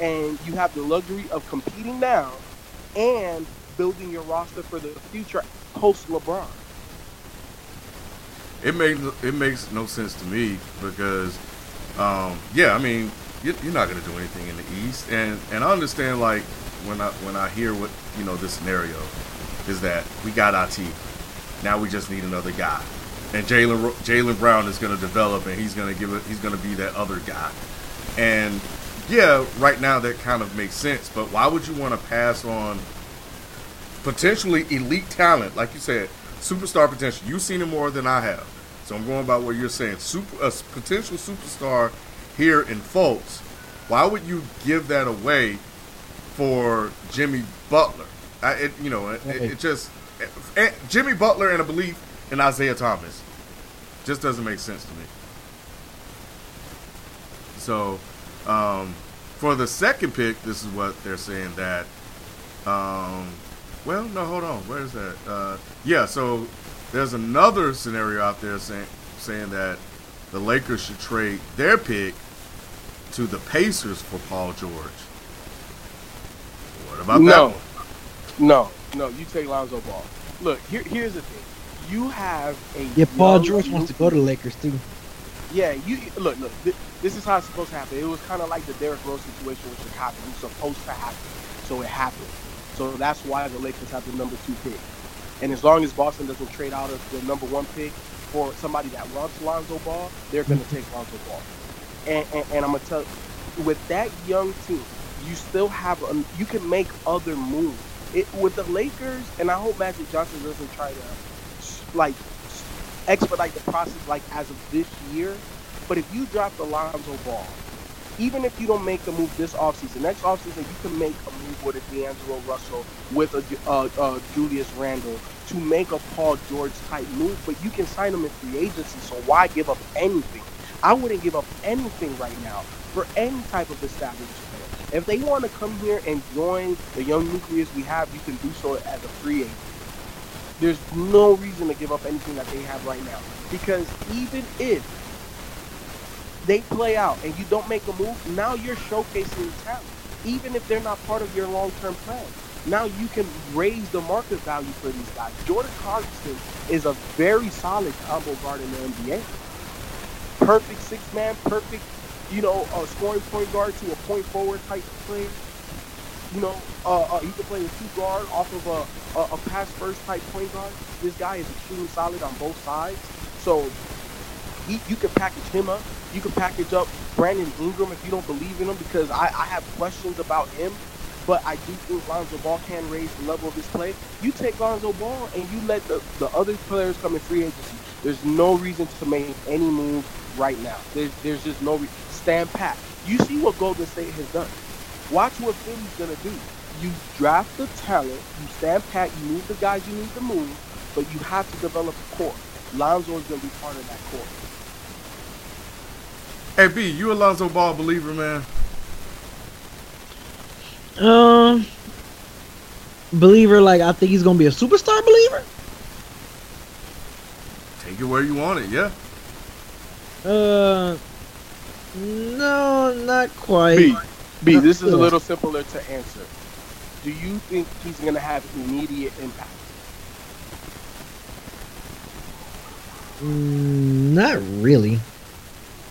and 0.00 0.38
you 0.46 0.54
have 0.54 0.74
the 0.74 0.82
luxury 0.82 1.24
of 1.30 1.48
competing 1.48 2.00
now 2.00 2.32
and 2.96 3.46
building 3.76 4.10
your 4.10 4.22
roster 4.22 4.62
for 4.62 4.78
the 4.78 4.88
future 5.10 5.42
post 5.74 6.08
LeBron. 6.08 6.46
It 8.64 8.74
makes 8.74 9.00
it 9.22 9.34
makes 9.34 9.70
no 9.72 9.86
sense 9.86 10.14
to 10.14 10.24
me 10.26 10.58
because, 10.80 11.36
um, 11.98 12.38
yeah, 12.54 12.74
I 12.74 12.78
mean, 12.78 13.10
you- 13.42 13.54
you're 13.62 13.72
not 13.72 13.88
going 13.88 14.00
to 14.00 14.08
do 14.08 14.16
anything 14.18 14.48
in 14.48 14.56
the 14.56 14.88
East, 14.88 15.06
and 15.10 15.38
and 15.52 15.64
I 15.64 15.72
understand 15.72 16.20
like 16.20 16.42
when 16.86 17.00
I 17.00 17.08
when 17.24 17.36
I 17.36 17.48
hear 17.48 17.74
what 17.74 17.90
you 18.18 18.24
know 18.24 18.36
this 18.36 18.52
scenario 18.52 18.96
is 19.68 19.80
that 19.82 20.04
we 20.24 20.30
got 20.30 20.70
team, 20.70 20.92
now 21.62 21.78
we 21.78 21.88
just 21.88 22.10
need 22.10 22.24
another 22.24 22.52
guy, 22.52 22.80
and 23.34 23.46
Jaylen 23.46 23.92
Jaylen 24.04 24.38
Brown 24.38 24.66
is 24.66 24.78
going 24.78 24.94
to 24.94 25.00
develop, 25.00 25.46
and 25.46 25.58
he's 25.58 25.74
going 25.74 25.92
to 25.92 25.98
give 25.98 26.12
it, 26.12 26.22
he's 26.28 26.38
going 26.38 26.56
to 26.56 26.62
be 26.62 26.74
that 26.74 26.94
other 26.94 27.18
guy, 27.20 27.50
and 28.18 28.60
yeah, 29.08 29.44
right 29.58 29.80
now 29.80 29.98
that 29.98 30.18
kind 30.20 30.42
of 30.42 30.56
makes 30.56 30.74
sense, 30.74 31.10
but 31.14 31.26
why 31.32 31.46
would 31.46 31.66
you 31.66 31.74
want 31.74 31.92
to 31.92 32.06
pass 32.08 32.44
on 32.44 32.78
potentially 34.04 34.64
elite 34.70 35.08
talent, 35.10 35.56
like 35.56 35.72
you 35.74 35.80
said, 35.80 36.08
superstar 36.40 36.88
potential. 36.88 37.26
You've 37.28 37.42
seen 37.42 37.62
it 37.62 37.66
more 37.68 37.90
than 37.90 38.06
I 38.06 38.20
have, 38.20 38.44
so 38.84 38.96
I'm 38.96 39.06
going 39.06 39.20
about 39.24 39.42
what 39.42 39.56
you're 39.56 39.68
saying. 39.68 39.98
Super, 39.98 40.44
a 40.44 40.50
potential 40.50 41.16
superstar 41.16 41.92
here 42.36 42.60
in 42.62 42.80
Fultz. 42.80 43.40
Why 43.88 44.04
would 44.04 44.22
you 44.24 44.42
give 44.64 44.88
that 44.88 45.06
away 45.06 45.54
for 46.34 46.90
Jimmy 47.10 47.42
Butler? 47.70 48.06
I, 48.42 48.52
it, 48.54 48.72
you 48.82 48.90
know, 48.90 49.10
it, 49.10 49.24
it, 49.26 49.42
it 49.42 49.58
just 49.58 49.90
eh, 50.56 50.70
Jimmy 50.88 51.14
Butler 51.14 51.50
and 51.50 51.60
a 51.60 51.64
belief 51.64 52.00
in 52.32 52.40
Isaiah 52.40 52.74
Thomas 52.74 53.22
just 54.04 54.22
doesn't 54.22 54.44
make 54.44 54.58
sense 54.58 54.84
to 54.84 54.92
me. 54.92 55.04
So, 57.58 58.00
um, 58.46 58.94
for 59.36 59.54
the 59.54 59.66
second 59.66 60.14
pick, 60.14 60.40
this 60.42 60.64
is 60.64 60.72
what 60.72 61.00
they're 61.04 61.16
saying 61.16 61.54
that 61.54 61.86
um, 62.66 63.28
well, 63.84 64.04
no, 64.04 64.24
hold 64.24 64.44
on. 64.44 64.60
Where 64.68 64.78
is 64.80 64.92
that? 64.92 65.16
Uh, 65.26 65.56
yeah, 65.84 66.06
so 66.06 66.46
there's 66.92 67.14
another 67.14 67.74
scenario 67.74 68.22
out 68.22 68.40
there 68.40 68.58
saying 68.58 68.86
saying 69.18 69.50
that 69.50 69.78
the 70.32 70.40
Lakers 70.40 70.84
should 70.84 70.98
trade 70.98 71.40
their 71.56 71.78
pick 71.78 72.14
to 73.12 73.26
the 73.26 73.38
Pacers 73.38 74.02
for 74.02 74.18
Paul 74.28 74.52
George. 74.54 75.08
What 76.88 77.00
about 77.00 77.20
no, 77.20 77.50
that? 77.50 77.56
no, 78.38 78.70
no. 78.94 79.08
You 79.08 79.24
take 79.26 79.46
Lonzo 79.46 79.80
Ball. 79.82 80.04
Look, 80.40 80.60
here, 80.66 80.82
here's 80.82 81.14
the 81.14 81.22
thing. 81.22 81.44
You 81.92 82.08
have 82.10 82.56
a 82.76 82.92
Yeah, 82.96 83.04
Paul 83.16 83.34
young 83.34 83.42
George 83.42 83.68
wants 83.68 83.88
to 83.88 83.94
go 83.94 84.10
to 84.10 84.16
the 84.16 84.22
Lakers 84.22 84.56
too. 84.56 84.72
Yeah, 85.52 85.72
you 85.72 85.98
look, 86.16 86.38
look. 86.38 86.52
Th- 86.64 86.76
this 87.02 87.16
is 87.16 87.24
how 87.24 87.36
it's 87.38 87.46
supposed 87.46 87.70
to 87.70 87.76
happen. 87.76 87.98
It 87.98 88.04
was 88.04 88.20
kind 88.22 88.40
of 88.40 88.48
like 88.48 88.64
the 88.64 88.74
Derrick 88.74 89.04
Rose 89.04 89.20
situation 89.22 89.68
with 89.70 89.82
Chicago. 89.82 90.16
It 90.22 90.26
was 90.28 90.36
supposed 90.36 90.84
to 90.84 90.92
happen, 90.92 91.18
so 91.64 91.82
it 91.82 91.88
happened. 91.88 92.30
So 92.74 92.92
that's 92.92 93.24
why 93.26 93.48
the 93.48 93.58
Lakers 93.58 93.90
have 93.90 94.04
the 94.10 94.16
number 94.16 94.36
two 94.46 94.54
pick. 94.64 94.80
And 95.42 95.52
as 95.52 95.62
long 95.64 95.84
as 95.84 95.92
Boston 95.92 96.26
doesn't 96.26 96.50
trade 96.52 96.72
out 96.72 96.90
of 96.90 97.00
the 97.10 97.22
number 97.26 97.46
one 97.46 97.66
pick 97.74 97.92
for 98.32 98.52
somebody 98.54 98.88
that 98.88 99.08
wants 99.10 99.40
Lonzo 99.42 99.78
Ball, 99.80 100.10
they're 100.30 100.44
going 100.44 100.60
to 100.60 100.70
take 100.70 100.90
Lonzo 100.94 101.16
Ball. 101.28 101.40
And, 102.06 102.26
and, 102.34 102.46
and 102.52 102.64
I'm 102.64 102.72
gonna 102.72 102.78
tell, 102.80 103.02
you, 103.02 103.64
with 103.64 103.86
that 103.88 104.10
young 104.26 104.54
team, 104.66 104.82
you 105.26 105.34
still 105.34 105.68
have 105.68 106.02
a, 106.02 106.24
you 106.38 106.46
can 106.46 106.68
make 106.68 106.88
other 107.06 107.36
moves. 107.36 107.78
It 108.14 108.26
with 108.34 108.56
the 108.56 108.64
Lakers, 108.64 109.22
and 109.38 109.50
I 109.50 109.54
hope 109.54 109.78
Magic 109.78 110.10
Johnson 110.10 110.42
doesn't 110.42 110.72
try 110.72 110.92
to 110.92 111.96
like 111.96 112.14
expedite 113.08 113.52
the 113.54 113.70
process 113.70 114.08
like 114.08 114.22
as 114.32 114.50
of 114.50 114.70
this 114.70 114.86
year. 115.12 115.36
But 115.88 115.98
if 115.98 116.14
you 116.14 116.26
drop 116.26 116.56
the 116.56 116.64
Lonzo 116.64 117.16
Ball, 117.24 117.46
even 118.18 118.44
if 118.44 118.60
you 118.60 118.66
don't 118.66 118.84
make 118.84 119.02
the 119.04 119.12
move 119.12 119.34
this 119.36 119.54
offseason, 119.54 120.02
next 120.02 120.22
offseason 120.22 120.58
you 120.58 120.88
can 120.88 120.98
make 120.98 121.14
a 121.26 121.30
move 121.30 121.64
with 121.64 121.76
a 121.76 121.94
D'Angelo 121.94 122.38
Russell, 122.40 122.84
with 123.12 123.34
a 123.34 123.70
uh, 123.70 123.88
uh, 123.98 124.20
Julius 124.34 124.70
Randle 124.74 125.18
to 125.48 125.56
make 125.56 125.92
a 125.92 125.98
Paul 126.14 126.36
George 126.48 126.72
type 126.88 127.08
move, 127.10 127.40
but 127.46 127.62
you 127.64 127.70
can 127.70 127.86
sign 127.86 128.12
them 128.12 128.24
in 128.24 128.30
free 128.30 128.58
agency. 128.58 128.98
So 129.00 129.14
why 129.26 129.48
give 129.48 129.68
up 129.68 129.78
anything? 129.96 130.42
I 130.82 130.92
wouldn't 130.94 131.22
give 131.22 131.36
up 131.36 131.44
anything 131.62 132.16
right 132.18 132.40
now 132.42 132.60
for 132.92 133.06
any 133.16 133.40
type 133.50 133.70
of 133.70 133.82
established 133.82 134.32
player. 134.50 134.98
If 134.98 135.06
they 135.06 135.18
want 135.18 135.44
to 135.44 135.50
come 135.50 135.78
here 135.78 136.00
and 136.06 136.22
join 136.34 136.76
the 136.94 137.02
young 137.04 137.30
nucleus 137.32 137.72
we 137.74 137.82
have, 137.82 138.12
you 138.12 138.20
can 138.20 138.36
do 138.36 138.50
so 138.54 138.74
as 138.74 139.04
a 139.04 139.08
free 139.08 139.42
agent. 139.42 139.56
There's 140.60 140.78
no 140.94 141.34
reason 141.34 141.68
to 141.68 141.74
give 141.74 141.92
up 141.92 142.04
anything 142.04 142.34
that 142.36 142.46
they 142.48 142.62
have 142.62 142.86
right 142.86 143.02
now. 143.04 143.18
Because 143.50 143.86
even 144.12 144.44
if 144.58 145.01
they 146.46 146.60
play 146.62 146.96
out 146.96 147.18
and 147.24 147.36
you 147.38 147.44
don't 147.46 147.68
make 147.68 147.86
a 147.88 147.92
move, 147.94 148.16
now 148.36 148.54
you're 148.54 148.76
showcasing 148.76 149.50
talent. 149.64 149.86
Even 150.24 150.54
if 150.54 150.66
they're 150.68 150.80
not 150.80 151.02
part 151.06 151.22
of 151.22 151.34
your 151.36 151.46
long-term 151.48 151.94
plan. 151.94 152.24
Now 152.66 152.84
you 152.84 153.08
can 153.08 153.26
raise 153.54 153.88
the 153.90 154.00
market 154.02 154.38
value 154.40 154.70
for 154.70 154.88
these 154.88 155.10
guys. 155.10 155.32
Jordan 155.46 155.70
Clarkson 155.78 156.36
is 156.70 156.86
a 156.86 156.92
very 157.16 157.48
solid 157.48 157.92
combo 158.06 158.34
guard 158.36 158.60
in 158.60 158.70
the 158.70 158.78
NBA. 158.78 159.20
Perfect 160.38 160.80
six-man, 160.80 161.34
perfect, 161.44 161.82
you 162.30 162.40
know, 162.40 162.66
uh, 162.72 162.86
scoring 162.86 163.20
point 163.22 163.52
guard 163.52 163.74
to 163.74 163.92
a 163.92 163.96
point 164.06 164.24
forward 164.26 164.60
type 164.68 164.82
player. 165.06 165.28
You 166.34 166.40
know, 166.40 166.56
uh, 166.86 167.02
uh, 167.02 167.18
he 167.20 167.30
can 167.32 167.44
play 167.44 167.64
a 167.64 167.68
two 167.68 167.88
guard 167.96 168.26
off 168.32 168.52
of 168.54 168.66
a, 168.66 169.18
a, 169.18 169.34
a 169.34 169.38
pass 169.50 169.70
first 169.72 170.04
type 170.06 170.22
point 170.32 170.52
guard. 170.52 170.72
This 171.02 171.16
guy 171.18 171.36
is 171.36 171.50
extremely 171.50 171.88
solid 171.88 172.22
on 172.22 172.32
both 172.36 172.56
sides. 172.64 172.98
So 173.38 173.68
he, 174.66 174.80
you 174.88 174.96
can 174.96 175.10
package 175.10 175.42
him 175.50 175.68
up. 175.68 175.82
You 176.12 176.22
can 176.22 176.32
package 176.32 176.74
up 176.74 176.90
Brandon 177.16 177.52
Ingram 177.58 177.92
if 177.92 178.04
you 178.04 178.12
don't 178.12 178.26
believe 178.26 178.60
in 178.60 178.70
him 178.70 178.78
because 178.78 179.10
I, 179.10 179.30
I 179.38 179.46
have 179.46 179.68
questions 179.70 180.20
about 180.20 180.50
him. 180.52 180.80
But 181.26 181.42
I 181.46 181.56
do 181.58 181.78
think 181.78 182.06
Lonzo 182.08 182.38
Ball 182.38 182.60
can 182.60 182.88
raise 182.88 183.14
the 183.16 183.22
level 183.24 183.48
of 183.50 183.56
his 183.56 183.68
play. 183.68 183.96
You 184.20 184.32
take 184.32 184.60
Lonzo 184.60 184.94
Ball 184.94 185.28
and 185.34 185.50
you 185.50 185.62
let 185.62 185.88
the, 185.88 186.02
the 186.18 186.28
other 186.30 186.58
players 186.58 186.98
come 186.98 187.16
in 187.16 187.22
free 187.22 187.44
agency. 187.44 187.82
There's 188.02 188.24
no 188.24 188.56
reason 188.58 188.88
to 188.88 189.06
make 189.06 189.38
any 189.46 189.70
move 189.70 190.08
right 190.34 190.58
now. 190.58 190.84
There's 190.94 191.16
there's 191.22 191.44
just 191.44 191.62
no 191.62 191.76
reason. 191.76 191.94
Stand 192.08 192.52
pat. 192.54 192.80
You 193.02 193.18
see 193.20 193.38
what 193.38 193.58
Golden 193.58 193.86
State 193.86 194.14
has 194.14 194.30
done. 194.30 194.52
Watch 195.08 195.40
what 195.40 195.56
Philly's 195.64 195.94
gonna 195.94 196.16
do. 196.16 196.46
You 196.70 197.02
draft 197.12 197.56
the 197.58 197.68
talent, 197.68 198.26
you 198.34 198.48
stand 198.48 198.86
pat, 198.86 199.14
you 199.14 199.24
move 199.24 199.46
the 199.48 199.56
guys 199.56 199.86
you 199.86 199.94
need 199.94 200.14
to 200.14 200.22
move, 200.22 200.60
but 200.94 201.08
you 201.08 201.20
have 201.20 201.50
to 201.50 201.58
develop 201.58 201.98
a 202.00 202.04
core. 202.16 202.40
Lonzo 202.72 203.18
is 203.18 203.26
gonna 203.26 203.40
be 203.42 203.50
part 203.50 203.78
of 203.78 203.86
that 203.88 204.04
core. 204.04 204.30
Hey 206.56 206.68
B, 206.68 206.90
you 206.90 207.10
a 207.10 207.14
Lonzo 207.14 207.48
Ball 207.48 207.72
believer, 207.72 208.12
man? 208.12 208.42
Um, 211.00 211.64
believer, 213.10 213.62
like 213.62 213.80
I 213.80 213.92
think 213.92 214.10
he's 214.10 214.22
gonna 214.22 214.38
be 214.38 214.46
a 214.46 214.50
superstar 214.50 215.02
believer. 215.02 215.42
Take 217.80 217.98
it 217.98 218.04
where 218.04 218.22
you 218.22 218.34
want 218.34 218.58
it, 218.58 218.68
yeah. 218.68 218.90
Uh, 220.30 220.98
no, 221.96 222.94
not 223.06 223.30
quite. 223.36 223.76
B, 223.76 223.96
B, 224.44 224.58
this 224.58 224.82
is 224.82 224.92
a 224.92 224.96
little 224.96 225.20
simpler 225.20 225.62
to 225.62 225.90
answer. 225.90 226.20
Do 227.02 227.10
you 227.10 227.38
think 227.38 227.66
he's 227.82 227.98
gonna 228.00 228.20
have 228.20 228.44
immediate 228.54 229.18
impact? 229.20 229.48
Mm, 233.22 234.12
not 234.12 234.42
really. 234.62 235.00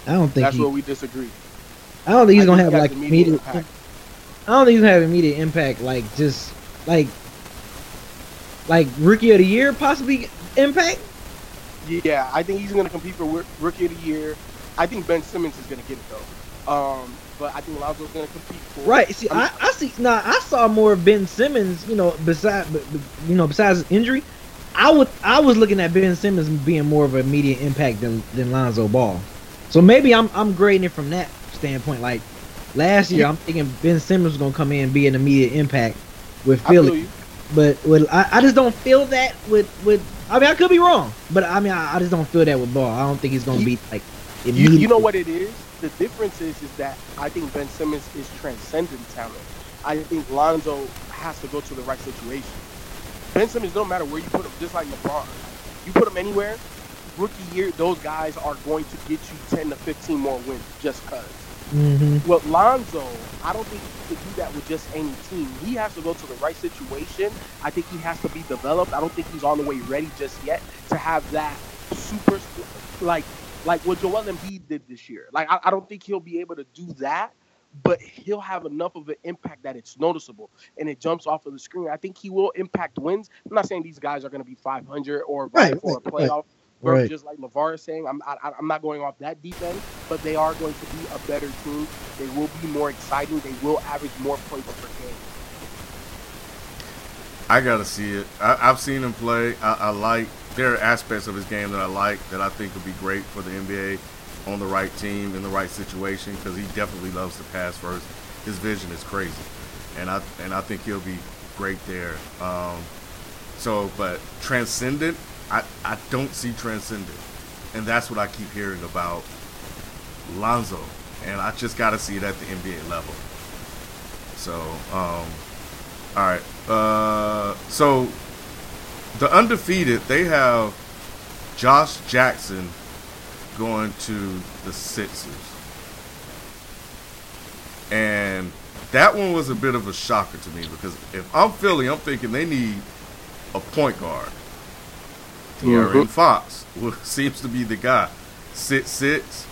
I 0.07 0.13
don't 0.13 0.29
think 0.29 0.45
That's 0.45 0.55
he, 0.55 0.61
where 0.61 0.69
we 0.69 0.81
disagree. 0.81 1.29
I 2.05 2.11
don't 2.11 2.27
think 2.27 2.35
he's 2.37 2.43
I 2.43 2.45
gonna 2.45 2.63
think 2.63 2.73
have 2.73 2.81
like 2.81 2.91
has 2.91 2.91
immediate. 2.91 3.27
impact. 3.27 3.67
I 4.47 4.51
don't 4.51 4.65
think 4.65 4.75
he's 4.75 4.81
gonna 4.81 4.93
have 4.93 5.03
immediate 5.03 5.37
impact. 5.39 5.81
Like 5.81 6.15
just 6.15 6.53
like 6.87 7.07
like 8.67 8.87
rookie 8.99 9.31
of 9.31 9.37
the 9.39 9.45
year 9.45 9.73
possibly 9.73 10.27
impact. 10.57 10.99
Yeah, 11.87 12.29
I 12.33 12.43
think 12.43 12.59
he's 12.61 12.73
gonna 12.73 12.89
compete 12.89 13.15
for 13.15 13.43
rookie 13.59 13.85
of 13.85 13.95
the 13.95 14.07
year. 14.07 14.35
I 14.77 14.85
think 14.87 15.07
Ben 15.07 15.21
Simmons 15.21 15.57
is 15.57 15.65
gonna 15.67 15.83
get 15.83 15.97
it 15.97 16.03
though. 16.09 16.71
Um, 16.71 17.19
but 17.37 17.55
I 17.55 17.61
think 17.61 17.79
Lonzo's 17.79 18.09
gonna 18.11 18.27
compete 18.27 18.61
for 18.61 18.81
Right. 18.81 19.13
See, 19.13 19.27
I, 19.29 19.51
I 19.59 19.71
see. 19.71 19.93
Nah, 19.97 20.21
I 20.23 20.39
saw 20.39 20.67
more 20.67 20.93
of 20.93 21.03
Ben 21.05 21.27
Simmons. 21.27 21.87
You 21.87 21.95
know, 21.95 22.15
besides 22.25 22.69
you 23.27 23.35
know 23.35 23.47
besides 23.47 23.79
his 23.79 23.91
injury, 23.91 24.23
I 24.75 24.91
would 24.91 25.09
I 25.23 25.39
was 25.39 25.57
looking 25.57 25.79
at 25.79 25.93
Ben 25.93 26.15
Simmons 26.15 26.49
being 26.49 26.85
more 26.85 27.05
of 27.05 27.15
a 27.15 27.19
immediate 27.19 27.61
impact 27.61 28.01
than 28.01 28.23
than 28.33 28.51
Lonzo 28.51 28.87
Ball. 28.87 29.19
So 29.71 29.81
maybe 29.81 30.13
I'm 30.13 30.29
I'm 30.33 30.53
grading 30.53 30.85
it 30.85 30.91
from 30.91 31.09
that 31.11 31.29
standpoint. 31.53 32.01
Like 32.01 32.21
last 32.75 33.11
year, 33.11 33.25
I'm 33.25 33.37
thinking 33.37 33.69
Ben 33.81 33.99
Simmons 33.99 34.33
was 34.33 34.37
gonna 34.37 34.53
come 34.53 34.71
in 34.71 34.85
and 34.85 34.93
be 34.93 35.07
an 35.07 35.15
immediate 35.15 35.53
impact 35.53 35.97
with 36.45 36.61
Philly. 36.67 37.07
But 37.53 37.83
with, 37.85 38.07
I, 38.11 38.27
I 38.31 38.41
just 38.41 38.55
don't 38.55 38.75
feel 38.75 39.05
that 39.07 39.35
with 39.49 39.69
with. 39.83 40.05
I 40.29 40.39
mean, 40.39 40.49
I 40.49 40.55
could 40.55 40.69
be 40.69 40.79
wrong, 40.79 41.13
but 41.29 41.43
I 41.43 41.59
mean, 41.59 41.73
I, 41.73 41.95
I 41.95 41.99
just 41.99 42.11
don't 42.11 42.27
feel 42.27 42.45
that 42.45 42.59
with 42.59 42.73
Ball. 42.73 42.89
I 42.89 43.01
don't 43.01 43.19
think 43.19 43.33
he's 43.33 43.43
gonna 43.43 43.59
You- 43.59 43.65
be 43.65 43.79
like 43.91 44.03
You, 44.45 44.71
you 44.71 44.87
know 44.87 44.97
what 44.97 45.15
it 45.15 45.27
is? 45.27 45.67
The 45.81 45.89
difference 45.89 46.41
is 46.41 46.61
is 46.61 46.71
that 46.77 46.97
I 47.17 47.29
think 47.29 47.51
Ben 47.53 47.67
Simmons 47.67 48.07
is 48.15 48.29
transcendent 48.39 49.07
talent. 49.09 49.43
I 49.83 50.03
think 50.03 50.29
Lonzo 50.29 50.85
has 51.09 51.39
to 51.41 51.47
go 51.47 51.59
to 51.61 51.73
the 51.73 51.81
right 51.83 51.99
situation. 51.99 52.49
Ben 53.33 53.47
Simmons 53.49 53.73
don't 53.73 53.87
matter 53.87 54.05
where 54.05 54.21
you 54.21 54.29
put 54.29 54.45
him, 54.45 54.51
just 54.59 54.73
like 54.73 54.87
LeBron. 54.87 55.25
You 55.85 55.93
put 55.93 56.07
him 56.07 56.17
anywhere, 56.17 56.57
rookie 57.21 57.43
year, 57.43 57.73
those 57.73 57.99
guys 57.99 58.37
are 58.37 58.55
going 58.57 58.85
to 58.87 58.97
get 58.99 59.31
you 59.31 59.41
10 59.47 59.71
to 59.71 59.77
15 59.77 60.19
more 60.19 60.39
wins 60.41 60.75
just 60.79 61.05
cause. 61.05 61.49
hmm 61.71 62.17
Well, 62.23 62.41
Lonzo, 62.43 63.31
I 63.41 63.53
don't 63.53 63.69
think 63.69 63.85
he 63.85 64.01
could 64.01 64.21
do 64.21 64.35
that 64.35 64.53
with 64.53 64.65
just 64.65 64.89
any 64.93 65.17
team. 65.17 65.57
He 65.57 65.75
has 65.75 65.95
to 65.95 66.03
go 66.03 66.13
to 66.15 66.27
the 66.27 66.35
right 66.35 66.57
situation. 66.57 67.37
I 67.61 67.71
think 67.71 67.87
he 67.87 67.97
has 67.99 68.19
to 68.21 68.29
be 68.29 68.43
developed. 68.43 68.93
I 68.93 69.01
don't 69.01 69.15
think 69.15 69.29
he's 69.29 69.43
on 69.43 69.57
the 69.57 69.63
way 69.63 69.81
ready 69.81 70.11
just 70.11 70.43
yet 70.43 70.63
to 70.89 70.97
have 70.97 71.31
that 71.31 71.61
super, 71.93 72.39
like, 72.99 73.27
like 73.63 73.83
what 73.85 73.99
Joel 73.99 74.25
Embiid 74.25 74.67
did 74.67 74.83
this 74.87 75.09
year. 75.09 75.27
Like, 75.33 75.49
I, 75.51 75.59
I 75.65 75.71
don't 75.71 75.89
think 75.89 76.03
he'll 76.03 76.19
be 76.21 76.41
able 76.41 76.57
to 76.57 76.65
do 76.75 76.87
that, 76.99 77.33
but 77.83 78.01
he'll 78.01 78.41
have 78.41 78.65
enough 78.65 78.95
of 78.97 79.09
an 79.09 79.15
impact 79.23 79.63
that 79.63 79.77
it's 79.77 79.99
noticeable 79.99 80.51
and 80.77 80.89
it 80.89 80.99
jumps 80.99 81.27
off 81.27 81.47
of 81.47 81.53
the 81.53 81.59
screen. 81.59 81.89
I 81.89 81.97
think 81.97 82.17
he 82.19 82.29
will 82.29 82.51
impact 82.51 82.99
wins. 82.99 83.29
I'm 83.49 83.55
not 83.55 83.67
saying 83.67 83.83
these 83.83 83.99
guys 83.99 84.25
are 84.25 84.29
going 84.29 84.43
to 84.43 84.49
be 84.49 84.55
500 84.55 85.21
or 85.23 85.51
Right, 85.53 85.77
for 85.81 85.97
a 85.97 86.01
playoff, 86.01 86.45
right. 86.51 86.60
Playoff. 86.83 86.93
Right. 86.93 87.09
just 87.09 87.25
like 87.25 87.37
LaVar 87.37 87.75
is 87.75 87.81
saying, 87.81 88.07
I'm 88.07 88.21
I, 88.25 88.51
I'm 88.57 88.67
not 88.67 88.81
going 88.81 89.01
off 89.01 89.17
that 89.19 89.41
deep 89.41 89.61
end, 89.61 89.79
but 90.09 90.21
they 90.23 90.35
are 90.35 90.53
going 90.55 90.73
to 90.73 90.85
be 90.87 91.03
a 91.13 91.19
better 91.27 91.49
team. 91.63 91.87
They 92.17 92.27
will 92.29 92.49
be 92.61 92.67
more 92.67 92.89
exciting. 92.89 93.39
They 93.39 93.53
will 93.61 93.79
average 93.81 94.11
more 94.19 94.37
points 94.49 94.71
per 94.81 94.87
game. 95.03 95.15
I 97.49 97.61
gotta 97.61 97.85
see 97.85 98.13
it. 98.13 98.27
I, 98.39 98.57
I've 98.61 98.79
seen 98.79 99.03
him 99.03 99.13
play. 99.13 99.55
I, 99.61 99.73
I 99.73 99.89
like 99.89 100.27
there 100.55 100.73
are 100.73 100.77
aspects 100.77 101.27
of 101.27 101.35
his 101.35 101.45
game 101.45 101.71
that 101.71 101.79
I 101.79 101.85
like 101.85 102.19
that 102.29 102.41
I 102.41 102.49
think 102.49 102.73
would 102.73 102.85
be 102.85 102.93
great 102.93 103.23
for 103.23 103.41
the 103.41 103.51
NBA 103.51 103.99
on 104.47 104.59
the 104.59 104.65
right 104.65 104.95
team 104.97 105.35
in 105.35 105.43
the 105.43 105.49
right 105.49 105.69
situation 105.69 106.35
because 106.35 106.55
he 106.55 106.63
definitely 106.73 107.11
loves 107.11 107.37
to 107.37 107.43
pass 107.45 107.77
first. 107.77 108.05
His 108.45 108.57
vision 108.57 108.89
is 108.91 109.03
crazy, 109.03 109.43
and 109.99 110.09
I 110.09 110.21
and 110.41 110.53
I 110.53 110.61
think 110.61 110.83
he'll 110.83 110.99
be 111.01 111.17
great 111.57 111.77
there. 111.85 112.15
Um, 112.41 112.81
so, 113.57 113.91
but 113.97 114.19
transcendent, 114.41 115.17
I 115.51 115.63
I 115.83 115.97
don't 116.09 116.33
see 116.33 116.53
transcendent, 116.53 117.17
and 117.73 117.85
that's 117.85 118.09
what 118.09 118.17
I 118.17 118.27
keep 118.27 118.49
hearing 118.51 118.83
about 118.83 119.23
Lonzo, 120.37 120.79
and 121.25 121.39
I 121.39 121.51
just 121.51 121.77
gotta 121.77 121.99
see 121.99 122.17
it 122.17 122.23
at 122.23 122.39
the 122.39 122.45
NBA 122.45 122.89
level. 122.89 123.13
So, 124.37 124.55
um, 124.93 125.27
all 126.15 126.25
right. 126.25 126.41
Uh, 126.67 127.55
so 127.69 128.07
the 129.19 129.31
undefeated, 129.31 130.01
they 130.01 130.23
have 130.23 130.73
Josh 131.57 131.97
Jackson 132.09 132.67
going 133.57 133.93
to 133.99 134.39
the 134.65 134.73
Sixers. 134.73 135.33
and 137.91 138.51
that 138.91 139.15
one 139.15 139.33
was 139.33 139.49
a 139.49 139.55
bit 139.55 139.75
of 139.75 139.87
a 139.87 139.93
shocker 139.93 140.37
to 140.37 140.49
me 140.51 140.63
because 140.67 140.95
if 141.13 141.29
I'm 141.35 141.51
Philly, 141.51 141.87
I'm 141.87 141.97
thinking 141.97 142.31
they 142.31 142.45
need 142.45 142.75
a 143.53 143.59
point 143.59 143.99
guard. 143.99 144.29
De'Aaron 145.61 145.91
Mhm. 146.05 146.07
Fox 146.07 146.65
seems 147.03 147.41
to 147.41 147.47
be 147.47 147.63
the 147.63 147.75
guy. 147.75 148.09
Six 148.53 148.89
six, 148.89 149.45